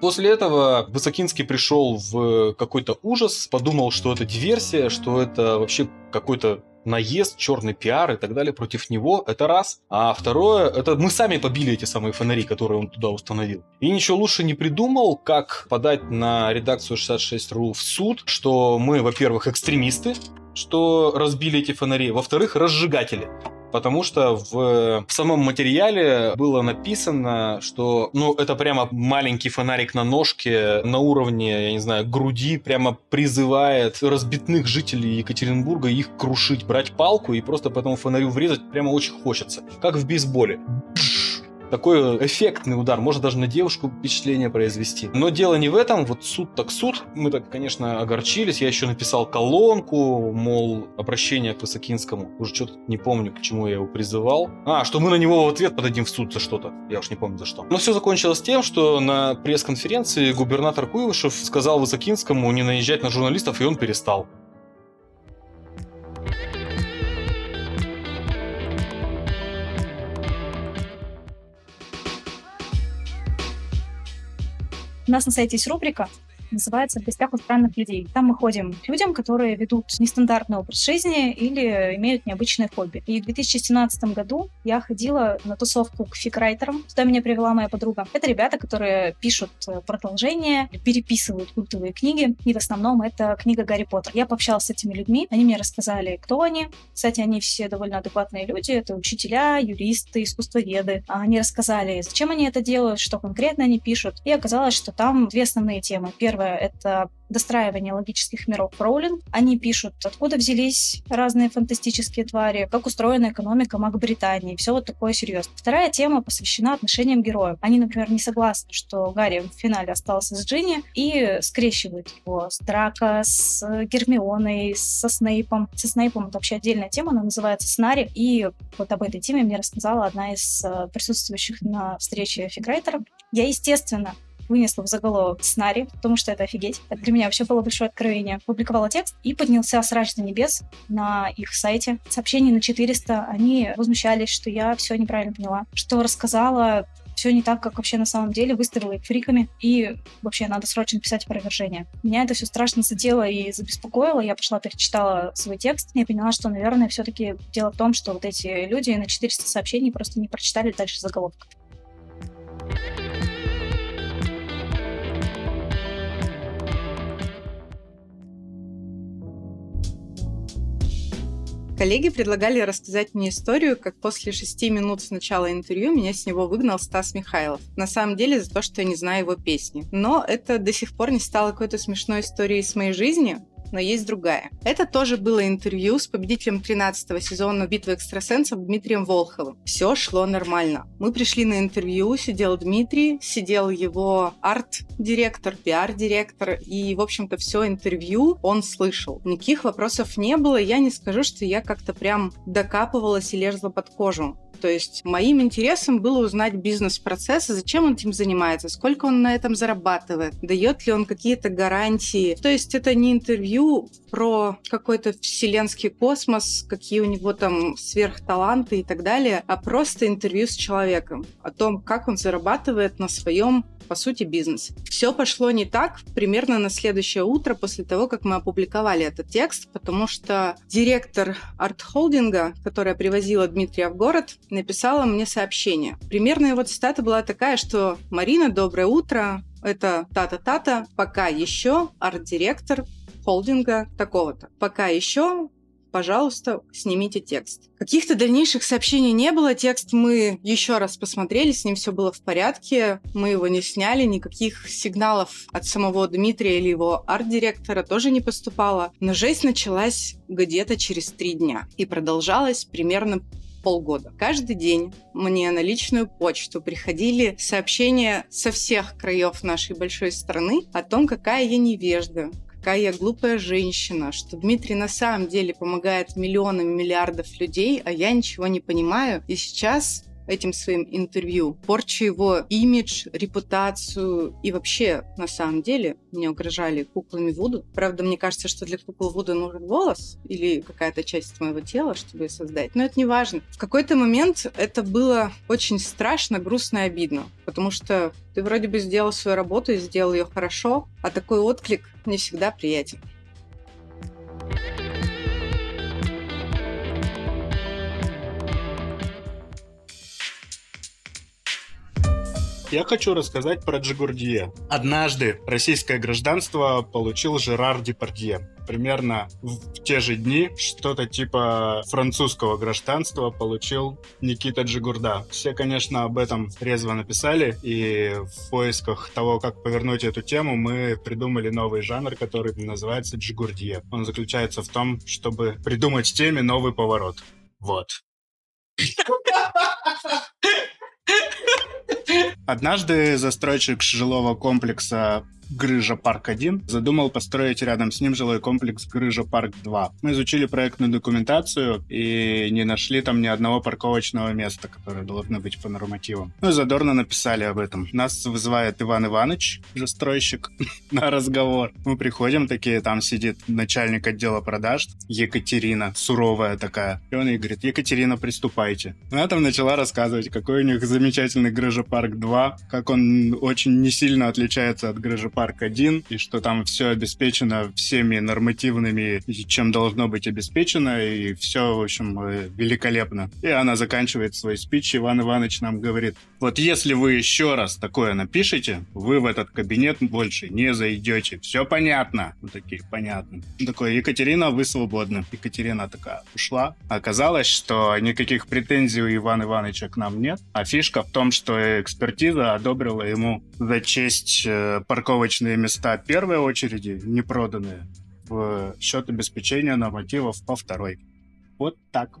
После 0.00 0.30
этого 0.30 0.86
Высокинский 0.88 1.44
пришел 1.44 1.96
в 1.96 2.54
какой-то 2.54 2.98
ужас, 3.02 3.46
подумал, 3.46 3.92
что 3.92 4.12
это 4.12 4.24
диверсия, 4.24 4.88
что 4.88 5.22
это 5.22 5.58
вообще 5.58 5.88
какой-то 6.10 6.64
наезд, 6.84 7.36
черный 7.36 7.74
пиар 7.74 8.12
и 8.12 8.16
так 8.16 8.34
далее 8.34 8.52
против 8.52 8.90
него, 8.90 9.24
это 9.26 9.46
раз. 9.46 9.80
А 9.88 10.14
второе, 10.14 10.68
это 10.68 10.96
мы 10.96 11.10
сами 11.10 11.36
побили 11.36 11.72
эти 11.72 11.84
самые 11.84 12.12
фонари, 12.12 12.42
которые 12.42 12.78
он 12.78 12.88
туда 12.88 13.08
установил. 13.08 13.62
И 13.80 13.90
ничего 13.90 14.18
лучше 14.18 14.44
не 14.44 14.54
придумал, 14.54 15.16
как 15.16 15.66
подать 15.68 16.10
на 16.10 16.52
редакцию 16.52 16.96
66.ru 16.96 17.72
в 17.72 17.80
суд, 17.80 18.22
что 18.26 18.78
мы, 18.78 19.02
во-первых, 19.02 19.46
экстремисты, 19.46 20.14
что 20.54 21.12
разбили 21.14 21.60
эти 21.60 21.72
фонари, 21.72 22.10
во-вторых, 22.10 22.56
разжигатели. 22.56 23.28
Потому 23.72 24.02
что 24.02 24.36
в, 24.36 25.04
в 25.06 25.12
самом 25.12 25.40
материале 25.40 26.34
было 26.36 26.62
написано, 26.62 27.58
что 27.62 28.10
ну, 28.12 28.34
это 28.34 28.54
прямо 28.54 28.88
маленький 28.90 29.48
фонарик 29.48 29.94
на 29.94 30.04
ножке 30.04 30.82
на 30.84 30.98
уровне, 30.98 31.64
я 31.64 31.72
не 31.72 31.78
знаю, 31.78 32.06
груди, 32.06 32.58
прямо 32.58 32.96
призывает 33.10 34.02
разбитных 34.02 34.66
жителей 34.66 35.16
Екатеринбурга 35.16 35.88
их 35.88 36.16
крушить, 36.16 36.64
брать 36.64 36.92
палку 36.92 37.32
и 37.32 37.40
просто 37.40 37.70
по 37.70 37.78
этому 37.78 37.96
фонарю 37.96 38.28
врезать 38.28 38.60
прямо 38.70 38.90
очень 38.90 39.14
хочется. 39.22 39.62
Как 39.80 39.96
в 39.96 40.06
бейсболе 40.06 40.60
такой 41.72 42.18
эффектный 42.26 42.78
удар, 42.78 43.00
может 43.00 43.22
даже 43.22 43.38
на 43.38 43.46
девушку 43.46 43.88
впечатление 43.88 44.50
произвести. 44.50 45.08
Но 45.14 45.30
дело 45.30 45.54
не 45.54 45.70
в 45.70 45.74
этом, 45.74 46.04
вот 46.04 46.22
суд 46.22 46.54
так 46.54 46.70
суд. 46.70 47.02
Мы 47.14 47.30
так, 47.30 47.48
конечно, 47.48 48.02
огорчились. 48.02 48.60
Я 48.60 48.68
еще 48.68 48.86
написал 48.86 49.24
колонку, 49.24 50.32
мол, 50.32 50.88
обращение 50.98 51.54
к 51.54 51.62
Высокинскому. 51.62 52.30
Уже 52.38 52.54
что-то 52.54 52.74
не 52.88 52.98
помню, 52.98 53.32
почему 53.32 53.66
я 53.66 53.76
его 53.76 53.86
призывал. 53.86 54.50
А, 54.66 54.84
что 54.84 55.00
мы 55.00 55.08
на 55.08 55.14
него 55.14 55.46
в 55.46 55.48
ответ 55.48 55.74
подадим 55.74 56.04
в 56.04 56.10
суд 56.10 56.30
за 56.30 56.40
что-то. 56.40 56.74
Я 56.90 56.98
уж 56.98 57.08
не 57.08 57.16
помню 57.16 57.38
за 57.38 57.46
что. 57.46 57.62
Но 57.70 57.78
все 57.78 57.94
закончилось 57.94 58.42
тем, 58.42 58.62
что 58.62 59.00
на 59.00 59.34
пресс-конференции 59.34 60.32
губернатор 60.32 60.86
Куйвышев 60.86 61.32
сказал 61.32 61.78
Высокинскому 61.78 62.52
не 62.52 62.62
наезжать 62.62 63.02
на 63.02 63.08
журналистов, 63.08 63.62
и 63.62 63.64
он 63.64 63.76
перестал. 63.76 64.26
Нас 75.12 75.26
на 75.26 75.32
сайте 75.32 75.56
есть 75.56 75.66
рубрика 75.68 76.08
называется 76.52 77.00
«В 77.00 77.04
гостях 77.04 77.32
у 77.32 77.36
странных 77.36 77.76
людей». 77.76 78.06
Там 78.12 78.26
мы 78.26 78.34
ходим 78.34 78.72
к 78.72 78.88
людям, 78.88 79.14
которые 79.14 79.56
ведут 79.56 79.86
нестандартный 79.98 80.58
образ 80.58 80.84
жизни 80.84 81.32
или 81.32 81.96
имеют 81.96 82.26
необычное 82.26 82.70
хобби. 82.74 83.02
И 83.06 83.20
в 83.20 83.24
2017 83.24 84.04
году 84.14 84.48
я 84.64 84.80
ходила 84.80 85.38
на 85.44 85.56
тусовку 85.56 86.04
к 86.04 86.16
фикрайтерам. 86.16 86.82
Туда 86.88 87.04
меня 87.04 87.22
привела 87.22 87.54
моя 87.54 87.68
подруга. 87.68 88.06
Это 88.12 88.28
ребята, 88.28 88.58
которые 88.58 89.14
пишут 89.20 89.50
э, 89.68 89.80
продолжения, 89.86 90.68
переписывают 90.84 91.52
культовые 91.52 91.92
книги, 91.92 92.34
и 92.44 92.52
в 92.52 92.56
основном 92.56 93.02
это 93.02 93.36
книга 93.40 93.64
Гарри 93.64 93.84
Поттер. 93.84 94.12
Я 94.14 94.26
пообщалась 94.26 94.64
с 94.64 94.70
этими 94.70 94.94
людьми, 94.94 95.26
они 95.30 95.44
мне 95.44 95.56
рассказали, 95.56 96.18
кто 96.20 96.42
они. 96.42 96.68
Кстати, 96.94 97.20
они 97.20 97.40
все 97.40 97.68
довольно 97.68 97.98
адекватные 97.98 98.46
люди, 98.46 98.72
это 98.72 98.94
учителя, 98.94 99.58
юристы, 99.58 100.22
искусствоведы. 100.22 101.04
Они 101.08 101.38
рассказали, 101.38 102.00
зачем 102.02 102.30
они 102.30 102.46
это 102.46 102.60
делают, 102.60 103.00
что 103.00 103.18
конкретно 103.18 103.64
они 103.64 103.78
пишут. 103.78 104.16
И 104.24 104.30
оказалось, 104.30 104.74
что 104.74 104.92
там 104.92 105.28
две 105.28 105.42
основные 105.44 105.80
темы. 105.80 106.12
Первая 106.18 106.41
Первое— 106.42 106.56
это 106.60 107.08
достраивание 107.28 107.94
логических 107.94 108.46
миров 108.46 108.74
Роулинг. 108.78 109.22
Они 109.30 109.58
пишут, 109.58 109.94
откуда 110.04 110.36
взялись 110.36 111.02
разные 111.08 111.48
фантастические 111.48 112.26
твари, 112.26 112.68
как 112.70 112.84
устроена 112.84 113.30
экономика 113.30 113.78
Мак-Британии, 113.78 114.56
все 114.56 114.72
вот 114.72 114.84
такое 114.84 115.14
серьезное. 115.14 115.56
Вторая 115.56 115.90
тема 115.90 116.22
посвящена 116.22 116.74
отношениям 116.74 117.22
героев. 117.22 117.56
Они, 117.62 117.78
например, 117.78 118.10
не 118.10 118.18
согласны, 118.18 118.70
что 118.72 119.10
Гарри 119.12 119.40
в 119.40 119.58
финале 119.58 119.92
остался 119.92 120.34
с 120.34 120.44
Джинни 120.44 120.82
и 120.94 121.38
скрещивают 121.40 122.12
его 122.26 122.50
с 122.50 122.58
Драко, 122.58 123.22
с 123.24 123.64
Гермионой, 123.86 124.74
со 124.76 125.08
Снейпом. 125.08 125.70
Со 125.74 125.88
Снейпом 125.88 126.24
это 126.26 126.34
вообще 126.34 126.56
отдельная 126.56 126.90
тема, 126.90 127.12
она 127.12 127.22
называется 127.22 127.66
Снари. 127.66 128.10
И 128.14 128.46
вот 128.76 128.92
об 128.92 129.02
этой 129.02 129.20
теме 129.20 129.42
мне 129.42 129.56
рассказала 129.56 130.04
одна 130.04 130.34
из 130.34 130.62
э, 130.64 130.88
присутствующих 130.92 131.62
на 131.62 131.96
встрече 131.98 132.48
фиграйтеров. 132.48 133.02
Я, 133.32 133.46
естественно, 133.48 134.14
вынесла 134.52 134.82
в 134.82 134.86
заголовок 134.86 135.42
сценарий, 135.42 135.84
потому 135.84 136.16
что 136.16 136.30
это 136.30 136.44
офигеть. 136.44 136.82
Это 136.90 137.02
для 137.02 137.12
меня 137.12 137.24
вообще 137.24 137.44
было 137.44 137.62
большое 137.62 137.88
откровение. 137.88 138.38
Публиковала 138.44 138.90
текст 138.90 139.16
и 139.22 139.34
поднялся 139.34 139.82
срач 139.82 140.14
до 140.14 140.22
небес 140.22 140.62
на 140.88 141.30
их 141.36 141.54
сайте. 141.54 141.98
Сообщений 142.08 142.52
на 142.52 142.60
400. 142.60 143.24
Они 143.24 143.70
возмущались, 143.76 144.28
что 144.28 144.50
я 144.50 144.76
все 144.76 144.96
неправильно 144.96 145.32
поняла, 145.32 145.64
что 145.72 146.02
рассказала 146.02 146.86
все 147.14 147.32
не 147.32 147.42
так, 147.42 147.62
как 147.62 147.76
вообще 147.76 147.98
на 147.98 148.04
самом 148.04 148.32
деле, 148.32 148.54
выставила 148.54 148.92
их 148.92 149.04
фриками, 149.04 149.48
и 149.60 149.96
вообще 150.22 150.48
надо 150.48 150.66
срочно 150.66 150.98
писать 150.98 151.24
опровержение. 151.24 151.86
Меня 152.02 152.24
это 152.24 152.34
все 152.34 152.46
страшно 152.46 152.82
задело 152.82 153.26
и 153.28 153.52
забеспокоило. 153.52 154.20
Я 154.20 154.34
пошла, 154.34 154.60
перечитала 154.60 155.30
свой 155.34 155.56
текст, 155.56 155.90
и 155.94 156.00
я 156.00 156.06
поняла, 156.06 156.32
что, 156.32 156.48
наверное, 156.48 156.88
все-таки 156.88 157.36
дело 157.52 157.70
в 157.70 157.76
том, 157.76 157.94
что 157.94 158.12
вот 158.12 158.24
эти 158.24 158.66
люди 158.66 158.90
на 158.90 159.06
400 159.06 159.46
сообщений 159.46 159.92
просто 159.92 160.20
не 160.20 160.28
прочитали 160.28 160.74
дальше 160.76 161.00
заголовка. 161.00 161.46
Коллеги 171.82 172.10
предлагали 172.10 172.60
рассказать 172.60 173.12
мне 173.12 173.30
историю, 173.30 173.76
как 173.76 173.96
после 173.96 174.30
шести 174.30 174.70
минут 174.70 175.02
с 175.02 175.10
начала 175.10 175.50
интервью 175.50 175.92
меня 175.92 176.14
с 176.14 176.26
него 176.26 176.46
выгнал 176.46 176.78
Стас 176.78 177.12
Михайлов. 177.12 177.60
На 177.74 177.88
самом 177.88 178.14
деле 178.14 178.40
за 178.40 178.48
то, 178.48 178.62
что 178.62 178.82
я 178.82 178.86
не 178.86 178.94
знаю 178.94 179.24
его 179.24 179.34
песни. 179.34 179.84
Но 179.90 180.24
это 180.24 180.58
до 180.58 180.72
сих 180.72 180.96
пор 180.96 181.10
не 181.10 181.18
стало 181.18 181.50
какой-то 181.50 181.78
смешной 181.78 182.20
историей 182.20 182.62
с 182.62 182.76
моей 182.76 182.92
жизни 182.92 183.38
но 183.72 183.80
есть 183.80 184.06
другая. 184.06 184.50
Это 184.64 184.86
тоже 184.86 185.16
было 185.16 185.46
интервью 185.46 185.98
с 185.98 186.06
победителем 186.06 186.60
13 186.60 187.22
сезона 187.22 187.66
«Битвы 187.66 187.94
экстрасенсов» 187.94 188.64
Дмитрием 188.64 189.04
Волховым. 189.04 189.58
Все 189.64 189.94
шло 189.94 190.26
нормально. 190.26 190.86
Мы 190.98 191.12
пришли 191.12 191.44
на 191.44 191.58
интервью, 191.58 192.16
сидел 192.16 192.56
Дмитрий, 192.56 193.18
сидел 193.20 193.70
его 193.70 194.34
арт-директор, 194.40 195.56
пиар-директор, 195.56 196.58
и, 196.64 196.94
в 196.94 197.00
общем-то, 197.00 197.36
все 197.38 197.66
интервью 197.66 198.38
он 198.42 198.62
слышал. 198.62 199.20
Никаких 199.24 199.64
вопросов 199.64 200.16
не 200.16 200.36
было, 200.36 200.56
я 200.56 200.78
не 200.78 200.90
скажу, 200.90 201.22
что 201.22 201.44
я 201.44 201.60
как-то 201.62 201.94
прям 201.94 202.32
докапывалась 202.46 203.32
и 203.34 203.38
лезла 203.38 203.70
под 203.70 203.90
кожу. 203.90 204.36
То 204.62 204.68
есть 204.68 205.04
моим 205.04 205.42
интересом 205.42 206.00
было 206.00 206.24
узнать 206.24 206.54
бизнес-процессы, 206.54 207.52
зачем 207.52 207.84
он 207.84 207.94
этим 207.94 208.12
занимается, 208.12 208.68
сколько 208.68 209.06
он 209.06 209.20
на 209.20 209.34
этом 209.34 209.56
зарабатывает, 209.56 210.34
дает 210.40 210.86
ли 210.86 210.92
он 210.92 211.04
какие-то 211.04 211.48
гарантии. 211.48 212.36
То 212.40 212.48
есть 212.48 212.72
это 212.76 212.94
не 212.94 213.10
интервью 213.10 213.90
про 214.12 214.58
какой-то 214.70 215.14
вселенский 215.20 215.90
космос, 215.90 216.64
какие 216.68 217.00
у 217.00 217.06
него 217.06 217.32
там 217.32 217.76
сверхталанты 217.76 218.80
и 218.80 218.84
так 218.84 219.02
далее, 219.02 219.42
а 219.48 219.56
просто 219.56 220.06
интервью 220.06 220.46
с 220.46 220.54
человеком 220.54 221.26
о 221.42 221.50
том, 221.50 221.80
как 221.80 222.06
он 222.06 222.16
зарабатывает 222.16 223.00
на 223.00 223.08
своем 223.08 223.64
по 223.82 223.94
сути, 223.94 224.24
бизнес. 224.24 224.70
Все 224.88 225.12
пошло 225.12 225.50
не 225.50 225.64
так 225.64 226.00
примерно 226.14 226.58
на 226.58 226.70
следующее 226.70 227.24
утро 227.24 227.54
после 227.54 227.84
того, 227.84 228.08
как 228.08 228.24
мы 228.24 228.36
опубликовали 228.36 229.04
этот 229.04 229.28
текст, 229.28 229.68
потому 229.72 230.06
что 230.06 230.56
директор 230.68 231.36
арт-холдинга, 231.58 232.54
которая 232.64 232.94
привозила 232.94 233.46
Дмитрия 233.48 233.88
в 233.88 233.96
город, 233.96 234.36
написала 234.50 235.04
мне 235.04 235.26
сообщение. 235.26 235.96
Примерно 236.08 236.46
его 236.46 236.62
цитата 236.62 237.02
была 237.02 237.22
такая, 237.22 237.56
что 237.56 237.98
«Марина, 238.10 238.50
доброе 238.50 238.86
утро, 238.86 239.42
это 239.62 240.06
тата-тата, 240.14 240.86
пока 240.96 241.28
еще 241.28 241.90
арт-директор 241.98 242.84
холдинга 243.24 243.88
такого-то. 243.96 244.48
Пока 244.58 244.88
еще 244.88 245.48
пожалуйста, 245.92 246.62
снимите 246.72 247.20
текст. 247.20 247.70
Каких-то 247.78 248.14
дальнейших 248.14 248.62
сообщений 248.62 249.12
не 249.12 249.30
было, 249.30 249.54
текст 249.54 249.92
мы 249.92 250.40
еще 250.42 250.78
раз 250.78 250.96
посмотрели, 250.96 251.52
с 251.52 251.64
ним 251.64 251.76
все 251.76 251.92
было 251.92 252.12
в 252.12 252.22
порядке, 252.22 253.00
мы 253.14 253.28
его 253.28 253.46
не 253.46 253.62
сняли, 253.62 254.04
никаких 254.04 254.68
сигналов 254.68 255.46
от 255.52 255.66
самого 255.66 256.08
Дмитрия 256.08 256.58
или 256.58 256.68
его 256.68 257.04
арт-директора 257.06 257.82
тоже 257.82 258.10
не 258.10 258.20
поступало. 258.20 258.92
Но 258.98 259.14
жесть 259.14 259.44
началась 259.44 260.16
где-то 260.28 260.76
через 260.76 261.12
три 261.12 261.34
дня 261.34 261.68
и 261.76 261.84
продолжалась 261.84 262.64
примерно 262.64 263.22
полгода. 263.62 264.12
Каждый 264.18 264.56
день 264.56 264.92
мне 265.14 265.50
на 265.50 265.62
личную 265.62 266.06
почту 266.06 266.60
приходили 266.60 267.36
сообщения 267.38 268.26
со 268.28 268.50
всех 268.50 268.96
краев 268.98 269.42
нашей 269.42 269.76
большой 269.76 270.12
страны 270.12 270.62
о 270.72 270.82
том, 270.82 271.06
какая 271.06 271.44
я 271.44 271.56
невежда, 271.58 272.30
какая 272.62 272.78
я 272.78 272.92
глупая 272.92 273.38
женщина, 273.38 274.12
что 274.12 274.36
Дмитрий 274.36 274.76
на 274.76 274.86
самом 274.86 275.26
деле 275.26 275.52
помогает 275.52 276.14
миллионам 276.14 276.68
миллиардов 276.68 277.26
людей, 277.40 277.82
а 277.84 277.90
я 277.90 278.12
ничего 278.12 278.46
не 278.46 278.60
понимаю. 278.60 279.24
И 279.26 279.34
сейчас 279.34 280.04
этим 280.26 280.52
своим 280.52 280.86
интервью, 280.90 281.54
порчу 281.66 282.04
его 282.04 282.38
имидж, 282.48 283.06
репутацию 283.12 284.34
и 284.42 284.52
вообще, 284.52 285.04
на 285.16 285.26
самом 285.26 285.62
деле, 285.62 285.96
мне 286.10 286.30
угрожали 286.30 286.84
куклами 286.84 287.32
Вуду. 287.32 287.64
Правда, 287.74 288.02
мне 288.02 288.16
кажется, 288.16 288.48
что 288.48 288.66
для 288.66 288.78
куклы 288.78 289.10
Вуду 289.10 289.34
нужен 289.34 289.66
волос 289.66 290.18
или 290.28 290.60
какая-то 290.60 291.02
часть 291.04 291.40
моего 291.40 291.60
тела, 291.60 291.94
чтобы 291.94 292.24
ее 292.24 292.30
создать. 292.30 292.74
Но 292.74 292.84
это 292.84 292.94
не 292.96 293.06
важно. 293.06 293.40
В 293.50 293.58
какой-то 293.58 293.96
момент 293.96 294.50
это 294.56 294.82
было 294.82 295.32
очень 295.48 295.78
страшно, 295.78 296.38
грустно 296.38 296.78
и 296.78 296.82
обидно, 296.82 297.24
потому 297.44 297.70
что 297.70 298.12
ты 298.34 298.42
вроде 298.42 298.68
бы 298.68 298.78
сделал 298.78 299.12
свою 299.12 299.36
работу 299.36 299.72
и 299.72 299.78
сделал 299.78 300.12
ее 300.12 300.24
хорошо, 300.24 300.88
а 301.02 301.10
такой 301.10 301.40
отклик 301.40 301.88
не 302.06 302.16
всегда 302.16 302.50
приятен. 302.50 302.98
Я 312.72 312.84
хочу 312.84 313.12
рассказать 313.12 313.66
про 313.66 313.76
Джигурдье. 313.76 314.50
Однажды 314.70 315.38
российское 315.46 315.98
гражданство 315.98 316.80
получил 316.80 317.38
Жерар 317.38 317.82
Депардье. 317.82 318.48
Примерно 318.66 319.28
в 319.42 319.82
те 319.82 320.00
же 320.00 320.16
дни 320.16 320.48
что-то 320.56 321.04
типа 321.04 321.82
французского 321.90 322.56
гражданства 322.56 323.28
получил 323.28 324.00
Никита 324.22 324.62
Джигурда. 324.62 325.26
Все, 325.30 325.52
конечно, 325.52 326.04
об 326.04 326.16
этом 326.16 326.48
резво 326.60 326.94
написали, 326.94 327.58
и 327.62 328.14
в 328.24 328.48
поисках 328.48 329.10
того, 329.10 329.38
как 329.38 329.62
повернуть 329.62 330.02
эту 330.02 330.22
тему, 330.22 330.56
мы 330.56 330.96
придумали 330.96 331.50
новый 331.50 331.82
жанр, 331.82 332.16
который 332.16 332.54
называется 332.54 333.18
Джигурдье. 333.18 333.82
Он 333.92 334.06
заключается 334.06 334.62
в 334.62 334.68
том, 334.68 334.98
чтобы 335.04 335.58
придумать 335.62 336.10
теме 336.10 336.40
новый 336.40 336.72
поворот. 336.72 337.22
Вот. 337.60 337.88
Однажды 342.46 343.16
застройщик 343.16 343.82
жилого 343.82 344.34
комплекса 344.34 345.24
Грыжа 345.56 345.96
Парк 345.96 346.28
1 346.28 346.62
задумал 346.66 347.10
построить 347.10 347.62
рядом 347.62 347.92
с 347.92 348.00
ним 348.00 348.14
жилой 348.14 348.40
комплекс 348.40 348.86
Грыжа 348.86 349.24
Парк 349.24 349.54
2. 349.62 349.92
Мы 350.02 350.12
изучили 350.12 350.46
проектную 350.46 350.90
документацию 350.90 351.84
и 351.88 352.48
не 352.50 352.64
нашли 352.64 353.02
там 353.02 353.20
ни 353.20 353.26
одного 353.26 353.60
парковочного 353.60 354.32
места, 354.32 354.68
которое 354.68 355.04
должно 355.04 355.40
быть 355.40 355.58
по 355.58 355.68
нормативам. 355.68 356.32
Ну 356.40 356.48
и 356.48 356.52
задорно 356.52 356.94
написали 356.94 357.44
об 357.44 357.58
этом. 357.58 357.88
Нас 357.92 358.24
вызывает 358.24 358.80
Иван 358.80 359.06
Иванович, 359.06 359.60
застройщик, 359.74 360.50
на 360.90 361.10
разговор. 361.10 361.72
Мы 361.84 361.96
приходим, 361.96 362.48
такие, 362.48 362.80
там 362.80 363.02
сидит 363.02 363.36
начальник 363.46 364.06
отдела 364.06 364.40
продаж, 364.40 364.88
Екатерина, 365.08 365.92
суровая 365.94 366.56
такая. 366.56 367.02
И 367.10 367.14
он 367.14 367.28
ей 367.28 367.38
говорит, 367.38 367.62
Екатерина, 367.64 368.16
приступайте. 368.16 368.94
Она 369.10 369.28
там 369.28 369.42
начала 369.42 369.76
рассказывать, 369.76 370.30
какой 370.30 370.62
у 370.62 370.66
них 370.66 370.82
замечательный 370.82 371.50
Грыжа 371.50 371.82
Парк 371.82 372.14
2, 372.14 372.56
как 372.70 372.88
он 372.88 373.36
очень 373.40 373.80
не 373.80 373.90
сильно 373.90 374.28
отличается 374.28 374.88
от 374.88 374.98
Грыжа 374.98 375.28
Парк 375.28 375.41
парк 375.42 375.62
один, 375.62 376.04
и 376.08 376.18
что 376.18 376.40
там 376.40 376.64
все 376.64 376.90
обеспечено 376.90 377.72
всеми 377.74 378.20
нормативными, 378.20 379.20
чем 379.48 379.72
должно 379.72 380.06
быть 380.06 380.28
обеспечено, 380.28 381.04
и 381.04 381.34
все, 381.34 381.76
в 381.76 381.82
общем, 381.82 382.16
э, 382.20 382.48
великолепно. 382.56 383.28
И 383.42 383.48
она 383.48 383.74
заканчивает 383.74 384.36
свой 384.36 384.56
спич, 384.56 384.94
Иван 384.94 385.20
Иванович 385.20 385.60
нам 385.60 385.80
говорит, 385.80 386.14
вот 386.38 386.60
если 386.60 386.94
вы 386.94 387.14
еще 387.14 387.56
раз 387.56 387.76
такое 387.76 388.14
напишите, 388.14 388.84
вы 388.94 389.18
в 389.18 389.26
этот 389.26 389.50
кабинет 389.50 389.98
больше 390.00 390.48
не 390.48 390.74
зайдете. 390.74 391.40
Все 391.40 391.64
понятно. 391.64 392.34
Мы 392.40 392.48
такие, 392.48 392.82
понятно. 392.90 393.42
Такой, 393.66 393.96
Екатерина, 393.96 394.50
вы 394.50 394.64
свободны. 394.64 395.24
Екатерина 395.32 395.88
такая 395.88 396.22
ушла. 396.34 396.76
Оказалось, 396.88 397.46
что 397.46 397.98
никаких 397.98 398.46
претензий 398.46 399.02
у 399.02 399.12
Ивана 399.12 399.42
Ивановича 399.44 399.88
к 399.88 399.96
нам 399.96 400.22
нет. 400.22 400.40
А 400.52 400.64
фишка 400.64 401.02
в 401.02 401.10
том, 401.10 401.32
что 401.32 401.80
экспертиза 401.80 402.54
одобрила 402.54 403.02
ему 403.02 403.42
за 403.58 403.80
честь 403.80 404.44
э, 404.44 404.82
парковочного 404.86 405.31
парковочные 405.32 405.56
места 405.56 405.96
первой 405.96 406.36
очереди, 406.36 407.00
не 407.04 407.22
проданные, 407.22 407.86
в 408.28 408.74
счет 408.78 409.08
обеспечения 409.08 409.76
нормативов 409.76 410.44
по 410.44 410.56
второй. 410.56 410.98
Вот 411.58 411.76
так. 411.90 412.18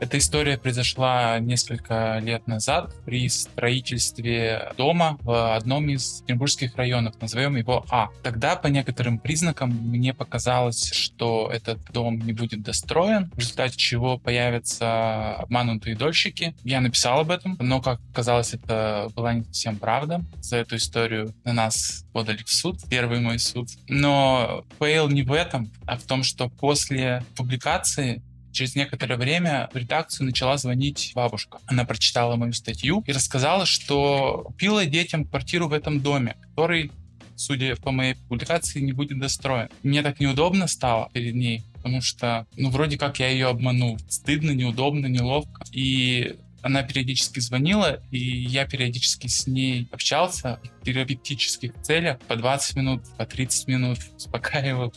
Эта 0.00 0.18
история 0.18 0.56
произошла 0.56 1.40
несколько 1.40 2.18
лет 2.22 2.46
назад 2.46 2.94
при 3.04 3.28
строительстве 3.28 4.72
дома 4.76 5.18
в 5.22 5.56
одном 5.56 5.88
из 5.88 6.22
петербургских 6.22 6.76
районов, 6.76 7.20
назовем 7.20 7.56
его 7.56 7.84
А. 7.90 8.08
Тогда 8.22 8.54
по 8.54 8.68
некоторым 8.68 9.18
признакам 9.18 9.70
мне 9.70 10.14
показалось, 10.14 10.92
что 10.92 11.50
этот 11.52 11.80
дом 11.92 12.18
не 12.20 12.32
будет 12.32 12.62
достроен, 12.62 13.30
в 13.34 13.38
результате 13.38 13.76
чего 13.76 14.18
появятся 14.18 15.34
обманутые 15.34 15.96
дольщики. 15.96 16.54
Я 16.62 16.80
написал 16.80 17.20
об 17.20 17.32
этом, 17.32 17.56
но, 17.58 17.80
как 17.80 18.00
оказалось, 18.12 18.54
это 18.54 19.08
была 19.16 19.34
не 19.34 19.42
совсем 19.44 19.78
правда. 19.78 20.22
За 20.40 20.58
эту 20.58 20.76
историю 20.76 21.34
на 21.44 21.52
нас 21.52 22.04
подали 22.12 22.42
в 22.44 22.50
суд, 22.50 22.78
первый 22.88 23.18
мой 23.18 23.40
суд. 23.40 23.68
Но 23.88 24.64
фейл 24.78 25.08
не 25.08 25.22
в 25.22 25.32
этом, 25.32 25.70
а 25.86 25.96
в 25.96 26.04
том, 26.04 26.22
что 26.22 26.48
после 26.48 27.24
публикации 27.36 28.22
Через 28.58 28.74
некоторое 28.74 29.16
время 29.16 29.70
в 29.72 29.76
редакцию 29.76 30.26
начала 30.26 30.56
звонить 30.56 31.12
бабушка. 31.14 31.58
Она 31.66 31.84
прочитала 31.84 32.34
мою 32.34 32.52
статью 32.52 33.04
и 33.06 33.12
рассказала, 33.12 33.66
что 33.66 34.42
купила 34.46 34.84
детям 34.84 35.24
квартиру 35.24 35.68
в 35.68 35.72
этом 35.72 36.00
доме, 36.00 36.34
который 36.42 36.90
судя 37.36 37.76
по 37.76 37.92
моей 37.92 38.16
публикации, 38.28 38.80
не 38.80 38.90
будет 38.90 39.20
достроен. 39.20 39.68
Мне 39.84 40.02
так 40.02 40.18
неудобно 40.18 40.66
стало 40.66 41.08
перед 41.12 41.36
ней, 41.36 41.62
потому 41.74 42.00
что, 42.00 42.48
ну, 42.56 42.70
вроде 42.70 42.98
как 42.98 43.20
я 43.20 43.28
ее 43.28 43.46
обманул. 43.46 43.96
Стыдно, 44.08 44.50
неудобно, 44.50 45.06
неловко. 45.06 45.62
И 45.70 46.34
Она 46.60 46.82
периодически 46.82 47.38
звонила, 47.38 48.00
и 48.10 48.18
я 48.18 48.66
периодически 48.66 49.28
с 49.28 49.46
ней 49.46 49.88
общался 49.92 50.60
в 50.80 50.84
терапевтических 50.84 51.72
целях 51.82 52.18
по 52.20 52.34
20 52.34 52.76
минут, 52.76 53.02
по 53.16 53.24
30 53.24 53.68
минут, 53.68 53.98
успокаивал, 54.16 54.92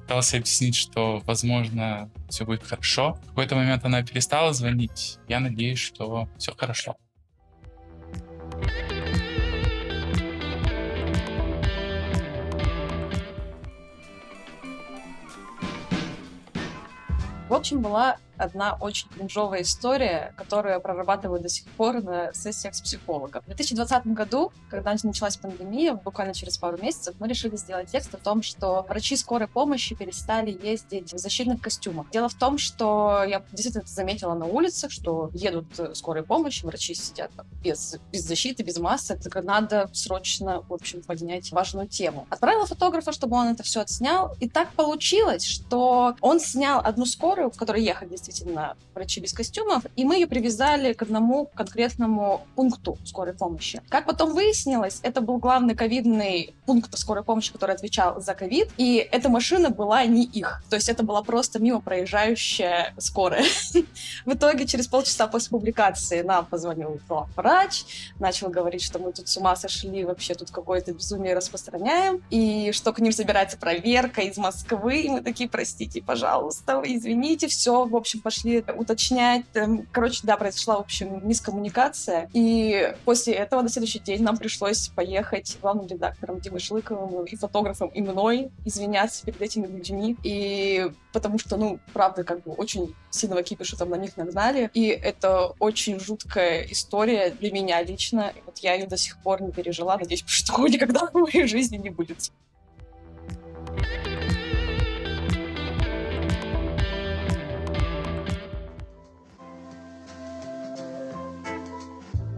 пытался 0.00 0.38
объяснить, 0.38 0.76
что, 0.76 1.22
возможно, 1.26 2.10
все 2.30 2.46
будет 2.46 2.64
хорошо. 2.64 3.18
В 3.24 3.28
какой-то 3.28 3.54
момент 3.54 3.84
она 3.84 4.02
перестала 4.02 4.54
звонить. 4.54 5.18
Я 5.28 5.40
надеюсь, 5.40 5.78
что 5.78 6.28
все 6.38 6.54
хорошо. 6.56 6.96
В 17.48 17.52
общем, 17.52 17.82
была 17.82 18.16
одна 18.38 18.76
очень 18.80 19.08
кринжовая 19.08 19.62
история, 19.62 20.34
которую 20.36 20.74
я 20.74 20.80
прорабатываю 20.80 21.40
до 21.40 21.48
сих 21.48 21.66
пор 21.72 22.02
на 22.02 22.32
сессиях 22.32 22.74
с 22.74 22.80
психологом. 22.80 23.42
В 23.42 23.46
2020 23.46 24.06
году, 24.08 24.52
когда 24.70 24.94
началась 25.02 25.36
пандемия, 25.36 25.94
буквально 25.94 26.34
через 26.34 26.58
пару 26.58 26.78
месяцев, 26.78 27.14
мы 27.18 27.28
решили 27.28 27.56
сделать 27.56 27.90
текст 27.90 28.14
о 28.14 28.18
том, 28.18 28.42
что 28.42 28.84
врачи 28.88 29.16
скорой 29.16 29.48
помощи 29.48 29.94
перестали 29.94 30.50
ездить 30.50 31.12
в 31.12 31.18
защитных 31.18 31.60
костюмах. 31.60 32.10
Дело 32.10 32.28
в 32.28 32.34
том, 32.34 32.58
что 32.58 33.24
я 33.26 33.42
действительно 33.52 33.84
заметила 33.86 34.34
на 34.34 34.46
улицах, 34.46 34.90
что 34.90 35.30
едут 35.34 35.66
скорой 35.94 36.22
помощи, 36.22 36.64
врачи 36.64 36.94
сидят 36.94 37.30
без, 37.62 37.96
без 38.12 38.22
защиты, 38.22 38.62
без 38.62 38.78
масок. 38.78 39.20
Так 39.20 39.42
надо 39.44 39.88
срочно, 39.92 40.62
в 40.62 40.72
общем, 40.72 41.02
поднять 41.02 41.52
важную 41.52 41.88
тему. 41.88 42.26
Отправила 42.30 42.66
фотографа, 42.66 43.12
чтобы 43.12 43.36
он 43.36 43.48
это 43.48 43.62
все 43.62 43.80
отснял, 43.80 44.36
и 44.40 44.48
так 44.48 44.72
получилось, 44.72 45.44
что 45.44 46.16
он 46.20 46.40
снял 46.40 46.80
одну 46.80 47.06
скорую, 47.06 47.50
в 47.50 47.56
которой 47.56 47.82
ехали 47.82 48.16
действительно 48.24 48.76
врачи 48.94 49.20
без 49.20 49.32
костюмов, 49.32 49.84
и 49.96 50.04
мы 50.04 50.16
ее 50.16 50.26
привязали 50.26 50.92
к 50.92 51.02
одному 51.02 51.46
конкретному 51.54 52.46
пункту 52.54 52.98
скорой 53.04 53.34
помощи. 53.34 53.82
Как 53.88 54.06
потом 54.06 54.32
выяснилось, 54.32 55.00
это 55.02 55.20
был 55.20 55.38
главный 55.38 55.74
ковидный 55.74 56.54
пункт 56.66 56.96
скорой 56.98 57.24
помощи, 57.24 57.52
который 57.52 57.74
отвечал 57.74 58.20
за 58.20 58.34
ковид, 58.34 58.70
и 58.76 58.96
эта 58.96 59.28
машина 59.28 59.70
была 59.70 60.04
не 60.04 60.24
их. 60.24 60.62
То 60.70 60.76
есть 60.76 60.88
это 60.88 61.02
была 61.02 61.22
просто 61.22 61.58
мимо 61.60 61.80
проезжающая 61.80 62.94
скорая. 62.98 63.44
В 64.24 64.32
итоге 64.32 64.66
через 64.66 64.86
полчаса 64.86 65.26
после 65.26 65.50
публикации 65.50 66.22
нам 66.22 66.46
позвонил 66.46 67.00
врач, 67.36 67.84
начал 68.18 68.48
говорить, 68.48 68.82
что 68.82 68.98
мы 68.98 69.12
тут 69.12 69.28
с 69.28 69.36
ума 69.36 69.56
сошли, 69.56 70.04
вообще 70.04 70.34
тут 70.34 70.50
какое-то 70.50 70.92
безумие 70.92 71.34
распространяем, 71.34 72.22
и 72.30 72.72
что 72.72 72.92
к 72.92 73.00
ним 73.00 73.12
собирается 73.12 73.56
проверка 73.56 74.22
из 74.22 74.36
Москвы, 74.36 75.00
и 75.02 75.08
мы 75.08 75.20
такие, 75.20 75.48
простите, 75.48 76.02
пожалуйста, 76.02 76.80
извините, 76.84 77.48
все, 77.48 77.84
в 77.84 77.96
общем, 77.96 78.13
общем, 78.14 78.20
пошли 78.20 78.64
уточнять. 78.76 79.44
Эм, 79.54 79.86
короче, 79.90 80.20
да, 80.22 80.36
произошла, 80.36 80.76
в 80.76 80.80
общем, 80.80 81.26
мискоммуникация. 81.26 82.30
И 82.32 82.94
после 83.04 83.34
этого 83.34 83.62
на 83.62 83.68
следующий 83.68 83.98
день 83.98 84.22
нам 84.22 84.36
пришлось 84.36 84.88
поехать 84.88 85.58
главным 85.60 85.86
редактором 85.86 86.40
Димой 86.40 86.60
Шлыковым 86.60 87.24
и 87.24 87.36
фотографом 87.36 87.88
и 87.88 88.02
мной 88.02 88.50
извиняться 88.64 89.24
перед 89.24 89.40
этими 89.40 89.66
людьми. 89.66 90.16
И 90.22 90.90
потому 91.12 91.38
что, 91.38 91.56
ну, 91.56 91.78
правда, 91.92 92.24
как 92.24 92.42
бы 92.42 92.52
очень 92.52 92.94
сильного 93.10 93.42
кипиша 93.42 93.76
там 93.76 93.90
на 93.90 93.96
них 93.96 94.16
нагнали. 94.16 94.70
И 94.74 94.86
это 94.86 95.54
очень 95.58 96.00
жуткая 96.00 96.62
история 96.70 97.30
для 97.30 97.50
меня 97.52 97.82
лично. 97.82 98.32
И 98.34 98.40
вот 98.44 98.58
я 98.58 98.74
ее 98.74 98.86
до 98.86 98.96
сих 98.96 99.18
пор 99.22 99.42
не 99.42 99.52
пережила. 99.52 99.96
Надеюсь, 99.96 100.24
что 100.26 100.66
никогда 100.68 101.06
в 101.06 101.14
моей 101.14 101.46
жизни 101.46 101.76
не 101.76 101.90
будет. 101.90 102.30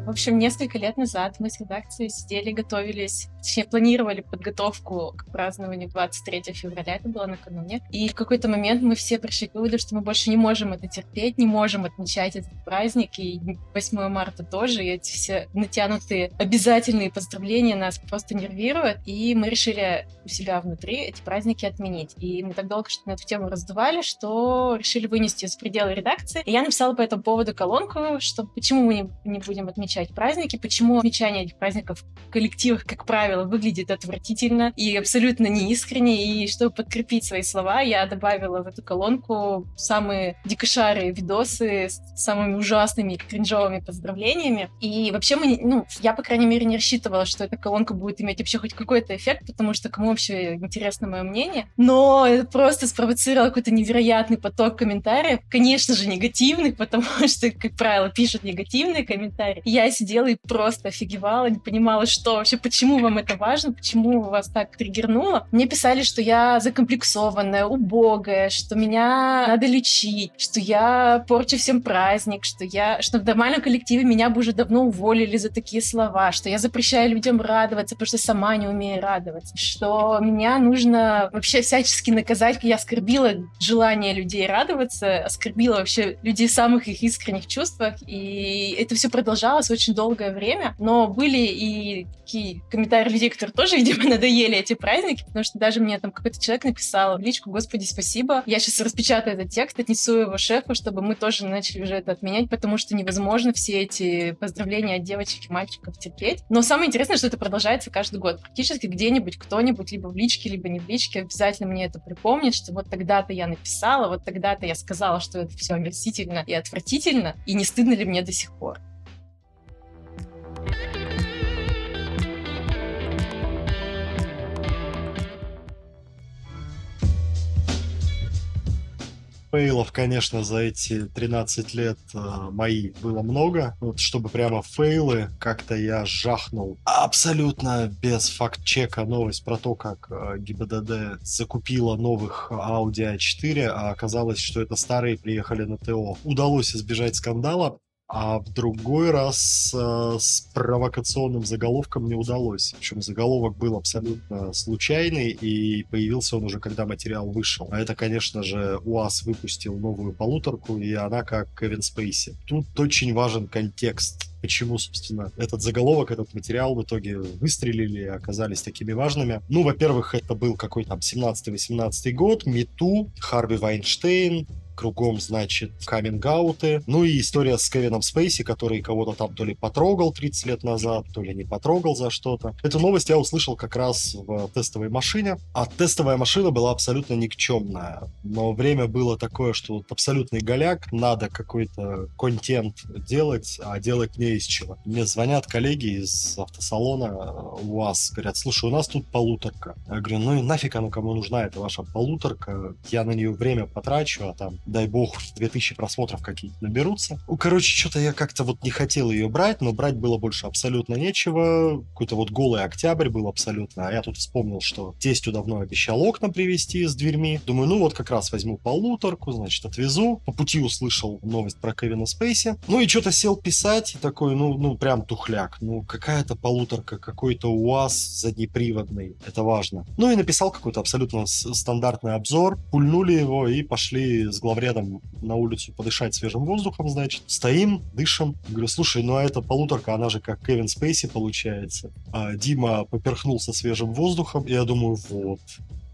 В 0.07 0.11
общем, 0.11 0.39
несколько 0.39 0.79
лет 0.79 0.97
назад 0.97 1.41
мы 1.41 1.51
с 1.51 1.59
редакцией 1.59 2.11
сидели, 2.11 2.53
готовились, 2.53 3.27
точнее, 3.39 3.65
планировали 3.65 4.21
подготовку 4.21 5.13
к 5.19 5.33
празднованию 5.33 5.89
23 5.89 6.53
февраля, 6.53 6.95
это 6.95 7.09
было 7.09 7.27
накануне. 7.27 7.83
И 7.91 8.09
в 8.09 8.15
какой-то 8.15 8.47
момент 8.47 8.83
мы 8.83 8.95
все 8.95 9.19
пришли 9.19 9.49
к 9.49 9.55
выводу, 9.55 9.81
что 9.81 9.97
мы 9.97 10.03
больше 10.03 10.31
не 10.31 10.37
можем 10.37 10.73
это 10.73 10.87
терпеть, 10.87 11.39
не 11.39 11.47
можем 11.47 11.87
отмечать 11.87 12.37
этот 12.37 12.53
праздник, 12.65 13.19
и 13.19 13.41
8 13.75 14.09
марта 14.09 14.45
тоже, 14.45 14.85
и 14.85 14.91
эти 14.91 15.11
все 15.11 15.49
натянутые 15.55 16.31
обязательные 16.39 17.11
поздравления 17.11 17.75
нас 17.75 17.99
просто 17.99 18.37
нервируют, 18.37 19.01
и 19.07 19.35
мы 19.35 19.49
решили 19.49 20.07
у 20.25 20.29
себя 20.29 20.61
внутри 20.61 20.99
эти 20.99 21.21
праздники 21.21 21.67
отменить. 21.67 22.15
И 22.19 22.45
мы 22.45 22.53
так 22.53 22.69
долго 22.69 22.89
что-то 22.89 23.09
на 23.09 23.15
эту 23.15 23.25
тему 23.25 23.49
раздували, 23.49 24.03
что 24.03 24.77
решили 24.77 25.09
вынести 25.09 25.47
из 25.47 25.57
пределы 25.57 25.95
редакции. 25.95 26.43
И 26.45 26.53
я 26.53 26.61
написала 26.61 26.95
по 26.95 27.03
этому 27.03 27.25
поводу 27.25 27.57
колонку, 27.57 28.21
что 28.21 28.45
почему 28.45 28.85
мы 28.85 29.11
не 29.25 29.41
будем 29.41 29.67
отмечать 29.67 29.96
отмечать 29.97 30.15
праздники, 30.15 30.57
почему 30.57 30.99
отмечание 30.99 31.45
этих 31.45 31.57
праздников 31.57 32.05
в 32.27 32.31
коллективах, 32.31 32.85
как 32.85 33.07
правило, 33.07 33.45
выглядит 33.45 33.91
отвратительно 33.91 34.73
и 34.77 34.97
абсолютно 34.97 35.47
неискренне. 35.47 36.45
И 36.45 36.49
чтобы 36.49 36.75
подкрепить 36.75 37.25
свои 37.25 37.43
слова, 37.43 37.81
я 37.81 38.07
добавила 38.07 38.63
в 38.63 38.67
эту 38.67 38.83
колонку 38.83 39.67
самые 39.77 40.37
дикошары 40.45 41.11
видосы 41.13 41.89
с 41.89 42.01
самыми 42.17 42.55
ужасными 42.55 43.15
кринжовыми 43.15 43.81
поздравлениями. 43.81 44.71
И 44.81 45.11
вообще 45.13 45.37
мы, 45.37 45.59
ну, 45.63 45.87
я, 46.01 46.13
по 46.13 46.23
крайней 46.23 46.47
мере, 46.47 46.67
не 46.67 46.77
рассчитывала, 46.77 47.25
что 47.25 47.45
эта 47.45 47.57
колонка 47.57 47.95
будет 47.95 48.21
иметь 48.21 48.39
вообще 48.39 48.59
хоть 48.59 48.75
какой-то 48.75 49.17
эффект, 49.17 49.47
потому 49.47 49.75
что 49.75 49.89
кому 49.89 50.09
вообще 50.09 50.55
интересно 50.55 51.07
мое 51.09 51.23
мнение. 51.23 51.69
Но 51.77 52.27
это 52.27 52.47
просто 52.47 52.87
спровоцировало 52.87 53.49
какой-то 53.49 53.71
невероятный 53.71 54.39
поток 54.39 54.79
комментариев, 54.79 55.41
конечно 55.49 55.95
же, 55.95 56.09
негативных, 56.09 56.77
потому 56.87 57.05
что, 57.27 57.51
как 57.51 57.77
правило, 57.77 58.11
пишут 58.11 58.43
негативные 58.43 59.05
комментарии. 59.05 59.63
Я 59.65 59.86
сидела 59.91 60.27
и 60.27 60.37
просто 60.37 60.89
офигевала, 60.89 61.47
не 61.47 61.59
понимала, 61.59 62.07
что 62.07 62.37
вообще, 62.37 62.57
почему 62.57 62.99
вам 62.99 63.19
это 63.19 63.37
важно, 63.37 63.73
почему 63.73 64.21
вас 64.23 64.49
так 64.49 64.77
триггернуло. 64.77 65.47
Мне 65.53 65.67
писали, 65.67 66.03
что 66.03 66.23
я 66.23 66.61
закомплексованная, 66.61 67.67
убогая, 67.67 68.51
что 68.51 68.75
меня 68.75 69.47
надо 69.49 69.67
лечить, 69.67 70.33
что 70.37 70.61
я 70.61 71.25
порчу 71.29 71.57
всем 71.57 71.83
праздник, 71.83 72.45
что 72.45 72.65
я, 72.65 73.01
что 73.03 73.19
в 73.19 73.25
нормальном 73.25 73.61
коллективе 73.61 74.05
меня 74.05 74.31
бы 74.31 74.41
уже 74.41 74.53
давно 74.53 74.85
уволили 74.85 75.37
за 75.37 75.51
такие 75.51 75.83
слова, 75.83 76.33
что 76.33 76.49
я 76.49 76.59
запрещаю 76.59 77.11
людям 77.11 77.41
радоваться, 77.41 77.95
потому 77.95 78.07
что 78.07 78.19
сама 78.19 78.57
не 78.57 78.69
умею 78.69 79.01
радоваться, 79.01 79.57
что 79.57 80.19
меня 80.21 80.59
нужно 80.59 81.31
вообще 81.33 81.63
всячески 81.63 82.11
наказать, 82.11 82.59
я 82.63 82.77
оскорбила 82.77 83.33
желание 83.61 84.15
людей 84.15 84.47
радоваться, 84.47 85.25
оскорбила 85.25 85.77
вообще 85.77 86.19
людей 86.23 86.49
в 86.49 86.53
самых 86.53 86.89
их 86.89 87.03
искренних 87.03 87.47
чувствах, 87.47 87.95
и 88.07 88.77
это 88.79 88.95
все 88.95 89.09
продолжалось 89.09 89.71
очень 89.77 89.95
долгое 89.95 90.33
время, 90.33 90.75
но 90.79 91.09
были 91.09 91.39
и 91.39 92.07
такие 92.27 92.63
комментарии 92.71 93.11
людей, 93.11 93.31
которые 93.31 93.55
тоже, 93.55 93.77
видимо, 93.77 94.05
надоели 94.11 94.57
эти 94.57 94.75
праздники, 94.75 95.25
потому 95.25 95.45
что 95.45 95.59
даже 95.59 95.81
мне 95.81 95.99
там 95.99 96.11
какой-то 96.11 96.41
человек 96.41 96.65
написал 96.65 97.19
в 97.19 97.21
личку, 97.21 97.51
господи, 97.51 97.85
спасибо, 97.85 98.43
я 98.47 98.59
сейчас 98.59 98.81
распечатаю 98.81 99.39
этот 99.39 99.51
текст, 99.51 99.79
отнесу 99.79 100.19
его 100.19 100.39
шефу, 100.39 100.75
чтобы 100.75 101.03
мы 101.03 101.15
тоже 101.15 101.47
начали 101.47 101.83
уже 101.83 101.95
это 101.95 102.13
отменять, 102.13 102.51
потому 102.51 102.79
что 102.79 102.95
невозможно 102.95 103.53
все 103.53 103.83
эти 103.83 104.33
поздравления 104.33 104.97
от 104.97 105.05
девочек 105.05 105.49
и 105.49 105.53
мальчиков 105.53 105.99
терпеть. 105.99 106.43
Но 106.49 106.63
самое 106.63 106.89
интересное, 106.89 107.17
что 107.17 107.29
это 107.29 107.39
продолжается 107.39 107.91
каждый 107.91 108.19
год. 108.19 108.41
Практически 108.41 108.87
где-нибудь 108.87 109.39
кто-нибудь, 109.39 109.93
либо 109.93 110.09
в 110.09 110.17
личке, 110.17 110.49
либо 110.51 110.69
не 110.69 110.81
в 110.81 110.89
личке, 110.89 111.21
обязательно 111.21 111.69
мне 111.69 111.87
это 111.87 112.01
припомнит, 112.01 112.55
что 112.55 112.73
вот 112.73 112.91
тогда-то 112.91 113.33
я 113.33 113.47
написала, 113.47 114.09
вот 114.09 114.25
тогда-то 114.25 114.67
я 114.67 114.75
сказала, 114.75 115.21
что 115.21 115.41
это 115.41 115.57
все 115.57 115.75
омерзительно 115.75 116.43
и 116.47 116.53
отвратительно, 116.53 117.37
и 117.47 117.55
не 117.55 117.65
стыдно 117.65 117.95
ли 117.95 118.05
мне 118.05 118.23
до 118.23 118.33
сих 118.33 118.57
пор. 118.59 118.81
Фейлов, 129.57 129.91
конечно, 129.91 130.45
за 130.45 130.59
эти 130.59 131.07
13 131.07 131.73
лет 131.73 131.99
э, 132.13 132.19
мои 132.51 132.91
было 133.03 133.23
много. 133.23 133.75
Вот 133.81 133.99
чтобы 133.99 134.29
прямо 134.29 134.61
фейлы, 134.61 135.31
как-то 135.39 135.75
я 135.75 136.05
жахнул 136.05 136.79
абсолютно 136.85 137.91
без 138.03 138.29
факт-чека 138.29 139.07
новость 139.07 139.45
про 139.47 139.57
то, 139.57 139.75
как 139.75 140.09
э, 140.11 140.37
ГИБДД 140.39 141.23
закупила 141.23 141.97
новых 141.97 142.49
Audi 142.51 143.17
A4, 143.17 143.67
а 143.69 143.91
оказалось, 143.91 144.41
что 144.41 144.61
это 144.61 144.77
старые 144.77 145.17
приехали 145.17 145.65
на 145.65 145.79
ТО. 145.79 146.19
Удалось 146.23 146.77
избежать 146.77 147.17
скандала, 147.17 147.79
а 148.09 148.39
в 148.39 148.53
другой 148.53 149.11
раз 149.11 149.75
э, 149.75 150.17
с 150.19 150.49
провокационным 150.55 151.45
заголовком 151.45 152.07
не 152.07 152.15
удалось. 152.15 152.75
Причем 152.79 153.03
заголовок 153.03 153.57
был 153.57 153.77
абсолютно 153.77 154.53
случайный, 154.53 155.31
и 155.31 155.85
появился 155.85 156.37
он 156.37 156.45
уже, 156.45 156.61
когда 156.61 156.87
материал 156.87 157.29
вышел. 157.29 157.69
А 157.73 157.81
это, 157.81 157.97
конечно 157.97 158.43
же, 158.43 158.79
УАЗ 158.85 159.23
выпустил 159.25 159.77
новую 159.77 160.13
полуторку, 160.13 160.79
и 160.79 160.93
она 160.95 161.25
как 161.25 161.49
Кевин 161.59 161.83
Спейси. 161.83 162.37
Тут 162.47 162.79
очень 162.79 163.13
важен 163.13 163.49
контекст 163.49 164.31
почему, 164.41 164.79
собственно, 164.79 165.33
этот 165.37 165.61
заголовок, 165.61 166.13
этот 166.13 166.33
материал 166.33 166.77
в 166.77 166.83
итоге 166.83 167.19
выстрелили 167.19 168.03
и 168.03 168.07
оказались 168.07 168.63
такими 168.63 168.93
важными. 168.93 169.41
Ну, 169.49 169.65
во-первых, 169.65 170.15
это 170.15 170.35
был 170.35 170.55
какой-то 170.55 170.91
там 170.91 171.01
17-18 171.01 172.13
год, 172.13 172.47
Мету, 172.47 173.11
Харви 173.19 173.57
Вайнштейн, 173.57 174.47
кругом, 174.77 175.21
значит, 175.21 175.73
каминг-ауты. 175.85 176.83
Ну 176.87 177.03
и 177.05 177.19
история 177.21 177.59
с 177.59 177.69
Кевином 177.69 178.03
Спейси, 178.03 178.45
который 178.45 178.83
кого-то 178.83 179.13
там 179.13 179.35
то 179.35 179.45
ли 179.45 179.55
потрогал 179.55 180.13
30 180.13 180.47
лет 180.47 180.63
назад, 180.63 181.07
то 181.13 181.23
ли 181.23 181.35
не 181.35 181.45
потрогал 181.45 181.97
за 181.97 182.11
что-то. 182.11 182.55
Эту 182.63 182.79
новость 182.79 183.09
я 183.09 183.19
услышал 183.19 183.57
как 183.57 183.75
раз 183.75 184.15
в 184.15 184.49
тестовой 184.55 184.89
машине. 184.89 185.39
А 185.53 185.67
тестовая 185.67 186.17
машина 186.17 186.51
была 186.51 186.71
абсолютно 186.71 187.15
никчемная. 187.15 188.03
Но 188.23 188.53
время 188.53 188.87
было 188.87 189.19
такое, 189.19 189.53
что 189.53 189.83
абсолютный 189.89 190.41
голяк, 190.41 190.93
надо 190.93 191.29
какой-то 191.29 192.09
контент 192.19 192.77
делать, 193.09 193.59
а 193.65 193.81
делать 193.81 194.19
не 194.19 194.33
из 194.37 194.45
чего. 194.45 194.79
Мне 194.85 195.07
звонят 195.07 195.47
коллеги 195.47 196.03
из 196.03 196.39
автосалона 196.39 197.13
УАЗ, 197.63 198.13
говорят, 198.13 198.37
слушай, 198.37 198.69
у 198.69 198.73
нас 198.73 198.89
тут 198.89 199.07
полуторка. 199.07 199.75
Я 199.89 200.01
говорю, 200.01 200.19
ну 200.19 200.39
и 200.39 200.43
нафиг 200.43 200.77
оно 200.77 200.91
кому 200.91 201.15
нужна, 201.15 201.45
эта 201.45 201.61
ваша 201.61 201.83
полуторка, 201.83 202.75
я 202.91 203.05
на 203.05 203.13
нее 203.13 203.31
время 203.31 203.67
потрачу, 203.67 204.29
а 204.29 204.35
там, 204.35 204.59
дай 204.67 204.87
бог, 204.87 205.17
2000 205.37 205.75
просмотров 205.75 206.23
какие-то 206.23 206.57
наберутся. 206.61 207.21
Ну, 207.29 207.37
короче, 207.37 207.71
что-то 207.71 208.01
я 208.01 208.13
как-то 208.13 208.45
вот 208.45 208.63
не 208.63 208.71
хотел 208.71 209.11
ее 209.11 209.29
брать, 209.29 209.61
но 209.61 209.73
брать 209.73 209.97
было 209.97 210.19
больше 210.19 210.47
абсолютно 210.47 210.95
нечего. 210.95 211.85
Какой-то 211.91 212.17
вот 212.17 212.31
голый 212.31 212.65
октябрь 212.65 213.09
был 213.09 213.29
абсолютно, 213.29 213.89
а 213.89 213.93
я 213.93 214.03
тут 214.03 214.17
вспомнил, 214.17 214.61
что 214.61 214.95
тестю 214.99 215.33
давно 215.33 215.61
обещал 215.61 216.01
окна 216.03 216.29
привезти 216.29 216.85
с 216.85 216.95
дверьми. 216.95 217.41
Думаю, 217.47 217.69
ну 217.69 217.79
вот 217.79 217.95
как 217.95 218.11
раз 218.11 218.33
возьму 218.33 218.59
полуторку, 218.59 219.33
значит, 219.33 219.65
отвезу. 219.65 220.21
По 220.27 220.33
пути 220.33 220.61
услышал 220.61 221.19
новость 221.23 221.59
про 221.59 221.73
Кевина 221.73 222.07
Спейси. 222.07 222.57
Ну 222.69 222.81
и 222.81 222.89
что-то 222.89 223.13
сел 223.13 223.37
писать, 223.37 223.95
и 223.95 223.99
такой, 223.99 224.35
ну, 224.35 224.55
ну 224.59 224.77
прям 224.77 225.03
тухляк. 225.03 225.59
Ну, 225.61 225.83
какая-то 225.83 226.37
полуторка, 226.37 226.99
какой-то 226.99 227.53
УАЗ 227.53 228.21
заднеприводный. 228.21 229.17
Это 229.27 229.43
важно. 229.43 229.87
Ну 229.97 230.11
и 230.11 230.17
написал 230.17 230.51
какой-то 230.51 230.81
абсолютно 230.81 231.27
стандартный 231.27 232.15
обзор. 232.15 232.59
Пульнули 232.71 233.13
его 233.13 233.49
и 233.49 233.63
пошли 233.63 234.31
с 234.31 234.41
главредом 234.57 235.03
на 235.21 235.35
улицу 235.35 235.73
подышать 235.73 236.15
свежим 236.15 236.45
воздухом, 236.45 236.89
значит. 236.89 237.23
Стоим, 237.27 237.83
дышим. 237.93 238.37
Говорю, 238.49 238.69
слушай, 238.69 239.03
ну 239.03 239.17
а 239.17 239.23
эта 239.23 239.43
полуторка, 239.43 239.95
она 239.95 240.09
же 240.09 240.21
как 240.21 240.45
Кевин 240.45 240.69
Спейси 240.69 241.07
получается. 241.09 241.91
А 242.13 242.35
Дима 242.35 242.85
поперхнулся 242.85 243.53
свежим 243.53 243.93
воздухом, 243.93 244.45
и 244.45 244.53
я 244.53 244.65
думаю, 244.65 244.97
вот, 245.11 245.41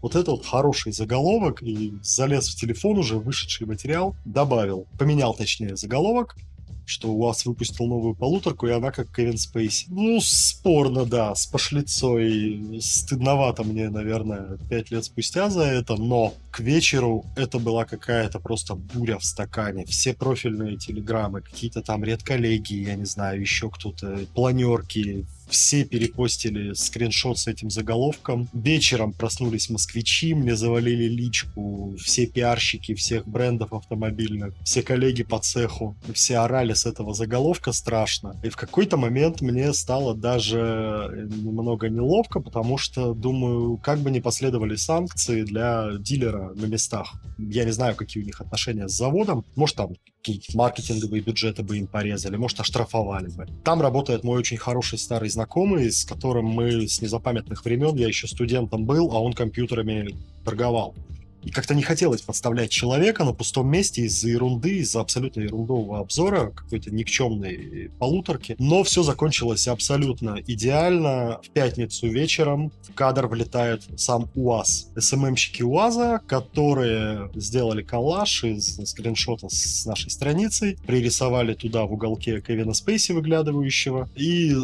вот 0.01 0.15
это 0.15 0.31
вот 0.31 0.45
хороший 0.45 0.93
заголовок, 0.93 1.61
и 1.61 1.93
залез 2.01 2.47
в 2.49 2.55
телефон 2.55 2.97
уже, 2.97 3.17
вышедший 3.17 3.67
материал, 3.67 4.15
добавил, 4.25 4.87
поменял 4.97 5.33
точнее 5.33 5.75
заголовок, 5.75 6.37
что 6.85 7.09
у 7.09 7.19
вас 7.19 7.45
выпустил 7.45 7.87
новую 7.87 8.15
полуторку, 8.15 8.67
и 8.67 8.71
она 8.71 8.91
как 8.91 9.13
Кевин 9.15 9.37
Спейси. 9.37 9.87
Ну, 9.89 10.19
спорно, 10.21 11.05
да, 11.05 11.35
с 11.35 11.45
пошлицой. 11.45 12.79
Стыдновато 12.81 13.63
мне, 13.63 13.89
наверное, 13.89 14.57
пять 14.69 14.91
лет 14.91 15.05
спустя 15.05 15.49
за 15.49 15.63
это, 15.63 15.95
но 15.95 16.33
к 16.51 16.59
вечеру 16.59 17.25
это 17.35 17.59
была 17.59 17.85
какая-то 17.85 18.39
просто 18.39 18.75
буря 18.75 19.17
в 19.17 19.25
стакане. 19.25 19.85
Все 19.85 20.13
профильные 20.13 20.77
телеграммы, 20.77 21.41
какие-то 21.41 21.81
там 21.81 22.03
редколлегии, 22.03 22.87
я 22.87 22.95
не 22.95 23.05
знаю, 23.05 23.39
еще 23.41 23.69
кто-то, 23.69 24.19
планерки, 24.33 25.25
все 25.47 25.85
перепостили 25.85 26.73
скриншот 26.73 27.37
с 27.37 27.47
этим 27.47 27.69
заголовком. 27.69 28.47
Вечером 28.53 29.13
проснулись 29.13 29.69
москвичи, 29.69 30.33
мне 30.33 30.55
завалили 30.55 31.05
личку, 31.05 31.95
все 32.01 32.25
пиарщики 32.25 32.93
всех 32.93 33.27
брендов 33.27 33.73
автомобильных, 33.73 34.53
все 34.63 34.81
коллеги 34.81 35.23
по 35.23 35.39
цеху, 35.39 35.95
все 36.13 36.37
орали 36.37 36.73
с 36.73 36.85
этого 36.85 37.13
заголовка 37.13 37.71
страшно. 37.71 38.39
И 38.43 38.49
в 38.49 38.55
какой-то 38.55 38.97
момент 38.97 39.41
мне 39.41 39.73
стало 39.73 40.15
даже 40.15 41.27
немного 41.29 41.89
неловко, 41.89 42.39
потому 42.39 42.77
что 42.77 43.13
думаю, 43.13 43.77
как 43.77 43.99
бы 43.99 44.11
не 44.11 44.21
последовали 44.21 44.75
санкции 44.75 45.43
для 45.43 45.91
дилера 45.99 46.53
на 46.55 46.65
местах. 46.65 47.13
Я 47.37 47.65
не 47.65 47.71
знаю, 47.71 47.95
какие 47.95 48.23
у 48.23 48.25
них 48.25 48.41
отношения 48.41 48.87
с 48.87 48.93
заводом. 48.93 49.45
Может, 49.55 49.75
там 49.75 49.95
какие-то 50.23 50.57
маркетинговые 50.57 51.21
бюджеты 51.21 51.63
бы 51.63 51.77
им 51.77 51.87
порезали, 51.87 52.37
может, 52.37 52.59
оштрафовали 52.59 53.27
бы. 53.27 53.45
Там 53.63 53.81
работает 53.81 54.23
мой 54.23 54.39
очень 54.39 54.57
хороший 54.57 54.97
старый 54.97 55.29
знакомый, 55.29 55.91
с 55.91 56.05
которым 56.05 56.45
мы 56.45 56.87
с 56.87 57.01
незапамятных 57.01 57.65
времен, 57.65 57.95
я 57.95 58.07
еще 58.07 58.27
студентом 58.27 58.85
был, 58.85 59.11
а 59.11 59.19
он 59.19 59.33
компьютерами 59.33 60.15
торговал. 60.45 60.95
И 61.43 61.51
как-то 61.51 61.75
не 61.75 61.83
хотелось 61.83 62.21
подставлять 62.21 62.71
человека 62.71 63.23
на 63.23 63.33
пустом 63.33 63.69
месте 63.69 64.03
из-за 64.03 64.29
ерунды, 64.29 64.77
из-за 64.77 65.01
абсолютно 65.01 65.41
ерундового 65.41 65.99
обзора, 65.99 66.51
какой-то 66.51 66.91
никчемной 66.91 67.91
полуторки. 67.99 68.55
Но 68.59 68.83
все 68.83 69.03
закончилось 69.03 69.67
абсолютно 69.67 70.39
идеально. 70.47 71.39
В 71.43 71.49
пятницу 71.49 72.07
вечером 72.07 72.71
в 72.83 72.93
кадр 72.93 73.27
влетает 73.27 73.83
сам 73.97 74.29
УАЗ. 74.35 74.89
SMM-щики 74.97 75.63
УАЗа, 75.63 76.21
которые 76.27 77.29
сделали 77.35 77.81
коллаж 77.83 78.43
из 78.43 78.79
скриншота 78.87 79.49
с 79.49 79.85
нашей 79.85 80.11
страницей, 80.11 80.77
пририсовали 80.85 81.53
туда 81.53 81.83
в 81.85 81.93
уголке 81.93 82.41
Кевина 82.41 82.73
Спейси 82.73 83.11
выглядывающего, 83.11 84.09
и 84.15 84.55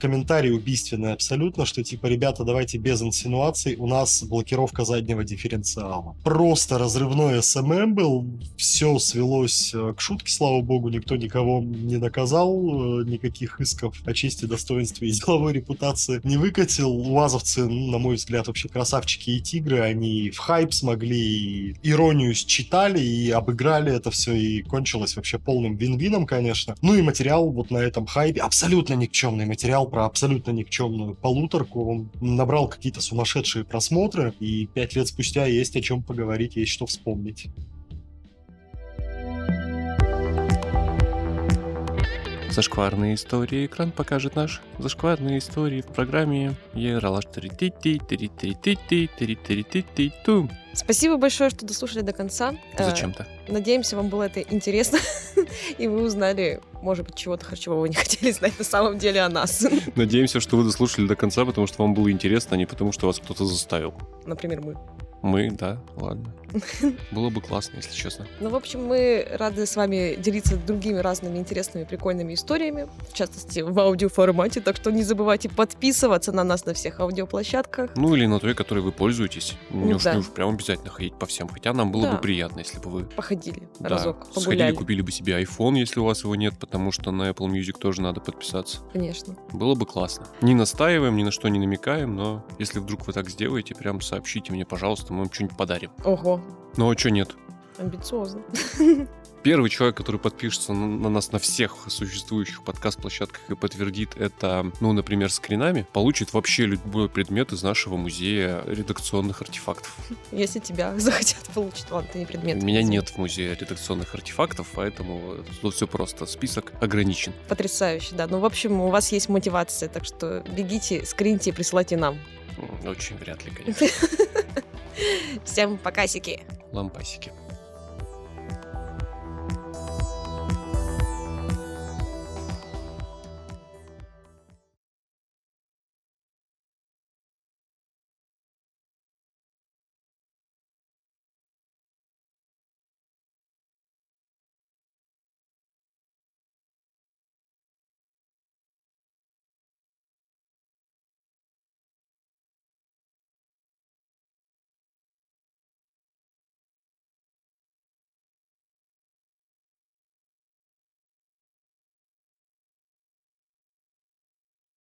комментарий 0.00 0.52
убийственный 0.52 1.12
абсолютно, 1.12 1.64
что 1.64 1.82
типа, 1.82 2.06
ребята, 2.06 2.44
давайте 2.44 2.78
без 2.78 3.02
инсинуаций, 3.02 3.76
у 3.76 3.86
нас 3.86 4.22
блокировка 4.22 4.84
заднего 4.84 5.24
дифференциала 5.24 6.14
просто 6.26 6.76
разрывной 6.76 7.40
SMM 7.40 7.94
был. 7.94 8.26
Все 8.56 8.98
свелось 8.98 9.72
э, 9.72 9.94
к 9.96 10.00
шутке, 10.00 10.32
слава 10.32 10.60
богу, 10.60 10.88
никто 10.88 11.14
никого 11.14 11.62
не 11.62 11.98
наказал, 11.98 12.50
э, 12.50 13.04
никаких 13.04 13.60
исков 13.60 14.02
о 14.04 14.12
чести, 14.12 14.44
достоинстве 14.44 15.08
и 15.08 15.12
деловой 15.20 15.52
репутации 15.52 16.20
не 16.24 16.36
выкатил. 16.36 16.90
Уазовцы, 16.90 17.68
на 17.68 17.98
мой 17.98 18.16
взгляд, 18.16 18.48
вообще 18.48 18.68
красавчики 18.68 19.30
и 19.30 19.40
тигры. 19.40 19.78
Они 19.78 20.30
в 20.30 20.38
хайп 20.38 20.74
смогли, 20.74 21.76
иронию 21.84 22.34
считали 22.34 22.98
и 22.98 23.30
обыграли 23.30 23.94
это 23.94 24.10
все, 24.10 24.34
и 24.34 24.62
кончилось 24.62 25.14
вообще 25.14 25.38
полным 25.38 25.76
вин-вином, 25.76 26.26
конечно. 26.26 26.74
Ну 26.82 26.96
и 26.96 27.02
материал 27.02 27.48
вот 27.52 27.70
на 27.70 27.78
этом 27.78 28.04
хайпе, 28.04 28.40
абсолютно 28.40 28.94
никчемный 28.94 29.46
материал 29.46 29.86
про 29.86 30.06
абсолютно 30.06 30.50
никчемную 30.50 31.14
полуторку. 31.14 31.88
Он 31.88 32.10
набрал 32.20 32.66
какие-то 32.66 33.00
сумасшедшие 33.00 33.64
просмотры, 33.64 34.34
и 34.40 34.66
пять 34.66 34.96
лет 34.96 35.06
спустя 35.06 35.46
есть 35.46 35.76
о 35.76 35.80
чем 35.80 36.02
поговорить 36.02 36.15
поговорить, 36.16 36.56
есть 36.56 36.72
что 36.72 36.86
вспомнить. 36.86 37.48
Зашкварные 42.50 43.16
истории. 43.16 43.66
Экран 43.66 43.92
покажет 43.92 44.34
наш 44.34 44.62
зашкварные 44.78 45.40
истории 45.40 45.82
в 45.82 45.88
программе 45.88 46.54
Ералаш 46.72 47.24
Спасибо 50.72 51.16
большое, 51.18 51.50
что 51.50 51.66
дослушали 51.66 52.00
до 52.00 52.14
конца. 52.14 52.54
Зачем-то. 52.78 53.26
Надеемся, 53.48 53.96
вам 53.96 54.08
было 54.08 54.22
это 54.22 54.40
интересно, 54.40 54.98
и 55.78 55.86
вы 55.86 56.02
узнали, 56.02 56.60
может 56.80 57.04
быть, 57.04 57.14
чего-то, 57.14 57.56
чего 57.58 57.80
вы 57.80 57.90
не 57.90 57.94
хотели 57.96 58.30
знать 58.30 58.58
на 58.58 58.64
самом 58.64 58.98
деле 58.98 59.20
о 59.20 59.28
нас. 59.28 59.66
Надеемся, 59.94 60.40
что 60.40 60.56
вы 60.56 60.64
дослушали 60.64 61.06
до 61.06 61.14
конца, 61.14 61.44
потому 61.44 61.66
что 61.66 61.82
вам 61.82 61.92
было 61.92 62.10
интересно, 62.10 62.54
а 62.54 62.58
не 62.58 62.64
потому 62.64 62.92
что 62.92 63.06
вас 63.06 63.18
кто-то 63.18 63.44
заставил. 63.44 63.92
Например, 64.24 64.62
мы. 64.62 64.76
Мы, 65.22 65.50
да, 65.50 65.78
ладно. 65.96 66.32
Было 67.10 67.30
бы 67.30 67.40
классно, 67.40 67.76
если 67.76 67.92
честно. 67.92 68.26
Ну, 68.40 68.50
в 68.50 68.54
общем, 68.54 68.86
мы 68.86 69.26
рады 69.32 69.66
с 69.66 69.76
вами 69.76 70.16
делиться 70.16 70.56
другими 70.56 70.98
разными 70.98 71.38
интересными, 71.38 71.84
прикольными 71.84 72.34
историями, 72.34 72.88
в 73.08 73.12
частности, 73.12 73.60
в 73.60 73.78
аудиоформате, 73.78 74.60
так 74.60 74.76
что 74.76 74.90
не 74.90 75.02
забывайте 75.02 75.48
подписываться 75.48 76.32
на 76.32 76.44
нас 76.44 76.66
на 76.66 76.74
всех 76.74 77.00
аудиоплощадках. 77.00 77.90
Ну, 77.96 78.14
или 78.14 78.26
на 78.26 78.40
той, 78.40 78.54
которой 78.54 78.80
вы 78.80 78.92
пользуетесь. 78.92 79.56
Не, 79.70 79.90
ну, 79.90 79.96
уж, 79.96 80.04
да. 80.04 80.14
не 80.14 80.20
уж 80.20 80.26
прям 80.26 80.50
обязательно 80.50 80.90
ходить 80.90 81.14
по 81.18 81.26
всем, 81.26 81.48
хотя 81.48 81.72
нам 81.72 81.92
было 81.92 82.04
да. 82.04 82.12
бы 82.12 82.18
приятно, 82.18 82.60
если 82.60 82.78
бы 82.78 82.90
вы... 82.90 83.04
Походили 83.04 83.68
да. 83.78 83.88
разок, 83.88 84.26
погуляли. 84.28 84.42
Сходили, 84.42 84.72
купили 84.72 85.00
бы 85.02 85.12
себе 85.12 85.42
iPhone, 85.42 85.76
если 85.78 86.00
у 86.00 86.04
вас 86.04 86.24
его 86.24 86.34
нет, 86.36 86.54
потому 86.58 86.92
что 86.92 87.10
на 87.10 87.30
Apple 87.30 87.48
Music 87.48 87.78
тоже 87.78 88.02
надо 88.02 88.20
подписаться. 88.20 88.80
Конечно. 88.92 89.36
Было 89.52 89.74
бы 89.74 89.86
классно. 89.86 90.26
Не 90.40 90.54
настаиваем, 90.54 91.16
ни 91.16 91.22
на 91.22 91.30
что 91.30 91.48
не 91.48 91.58
намекаем, 91.58 92.16
но 92.16 92.44
если 92.58 92.78
вдруг 92.78 93.06
вы 93.06 93.12
так 93.12 93.28
сделаете, 93.28 93.74
прям 93.74 94.00
сообщите 94.00 94.52
мне, 94.52 94.64
пожалуйста, 94.64 95.12
мы 95.12 95.20
вам 95.20 95.32
что-нибудь 95.32 95.56
подарим. 95.56 95.90
Ого. 96.04 96.40
Ну 96.76 96.90
а 96.90 96.96
что 96.96 97.10
нет? 97.10 97.34
Амбициозно. 97.78 98.42
Первый 99.46 99.70
человек, 99.70 99.96
который 99.96 100.18
подпишется 100.18 100.72
на, 100.72 100.86
на 100.88 101.08
нас 101.08 101.30
на 101.30 101.38
всех 101.38 101.86
существующих 101.86 102.64
подкаст-площадках 102.64 103.48
и 103.48 103.54
подтвердит 103.54 104.16
это, 104.16 104.72
ну, 104.80 104.92
например, 104.92 105.30
скринами, 105.30 105.86
получит 105.92 106.32
вообще 106.32 106.66
любой 106.66 107.08
предмет 107.08 107.52
из 107.52 107.62
нашего 107.62 107.96
музея 107.96 108.64
редакционных 108.66 109.42
артефактов. 109.42 109.96
Если 110.32 110.58
тебя 110.58 110.92
захотят 110.98 111.44
получить, 111.54 111.88
ладно, 111.92 112.10
ты 112.12 112.18
не 112.18 112.26
предмет. 112.26 112.60
Меня 112.60 112.82
нет 112.82 113.10
в 113.10 113.18
музее 113.18 113.54
редакционных 113.54 114.16
артефактов, 114.16 114.66
поэтому 114.74 115.36
тут 115.62 115.74
все 115.74 115.86
просто, 115.86 116.26
список 116.26 116.72
ограничен. 116.80 117.32
Потрясающе, 117.48 118.16
да. 118.16 118.26
Ну, 118.26 118.40
в 118.40 118.44
общем, 118.44 118.80
у 118.80 118.88
вас 118.88 119.12
есть 119.12 119.28
мотивация, 119.28 119.88
так 119.88 120.04
что 120.04 120.44
бегите, 120.56 121.06
скриньте 121.06 121.50
и 121.50 121.52
присылайте 121.52 121.96
нам. 121.96 122.18
Очень 122.84 123.16
вряд 123.18 123.44
ли, 123.44 123.52
конечно. 123.52 123.86
Всем 125.44 125.78
покасики. 125.78 126.42
Лампасики. 126.72 127.32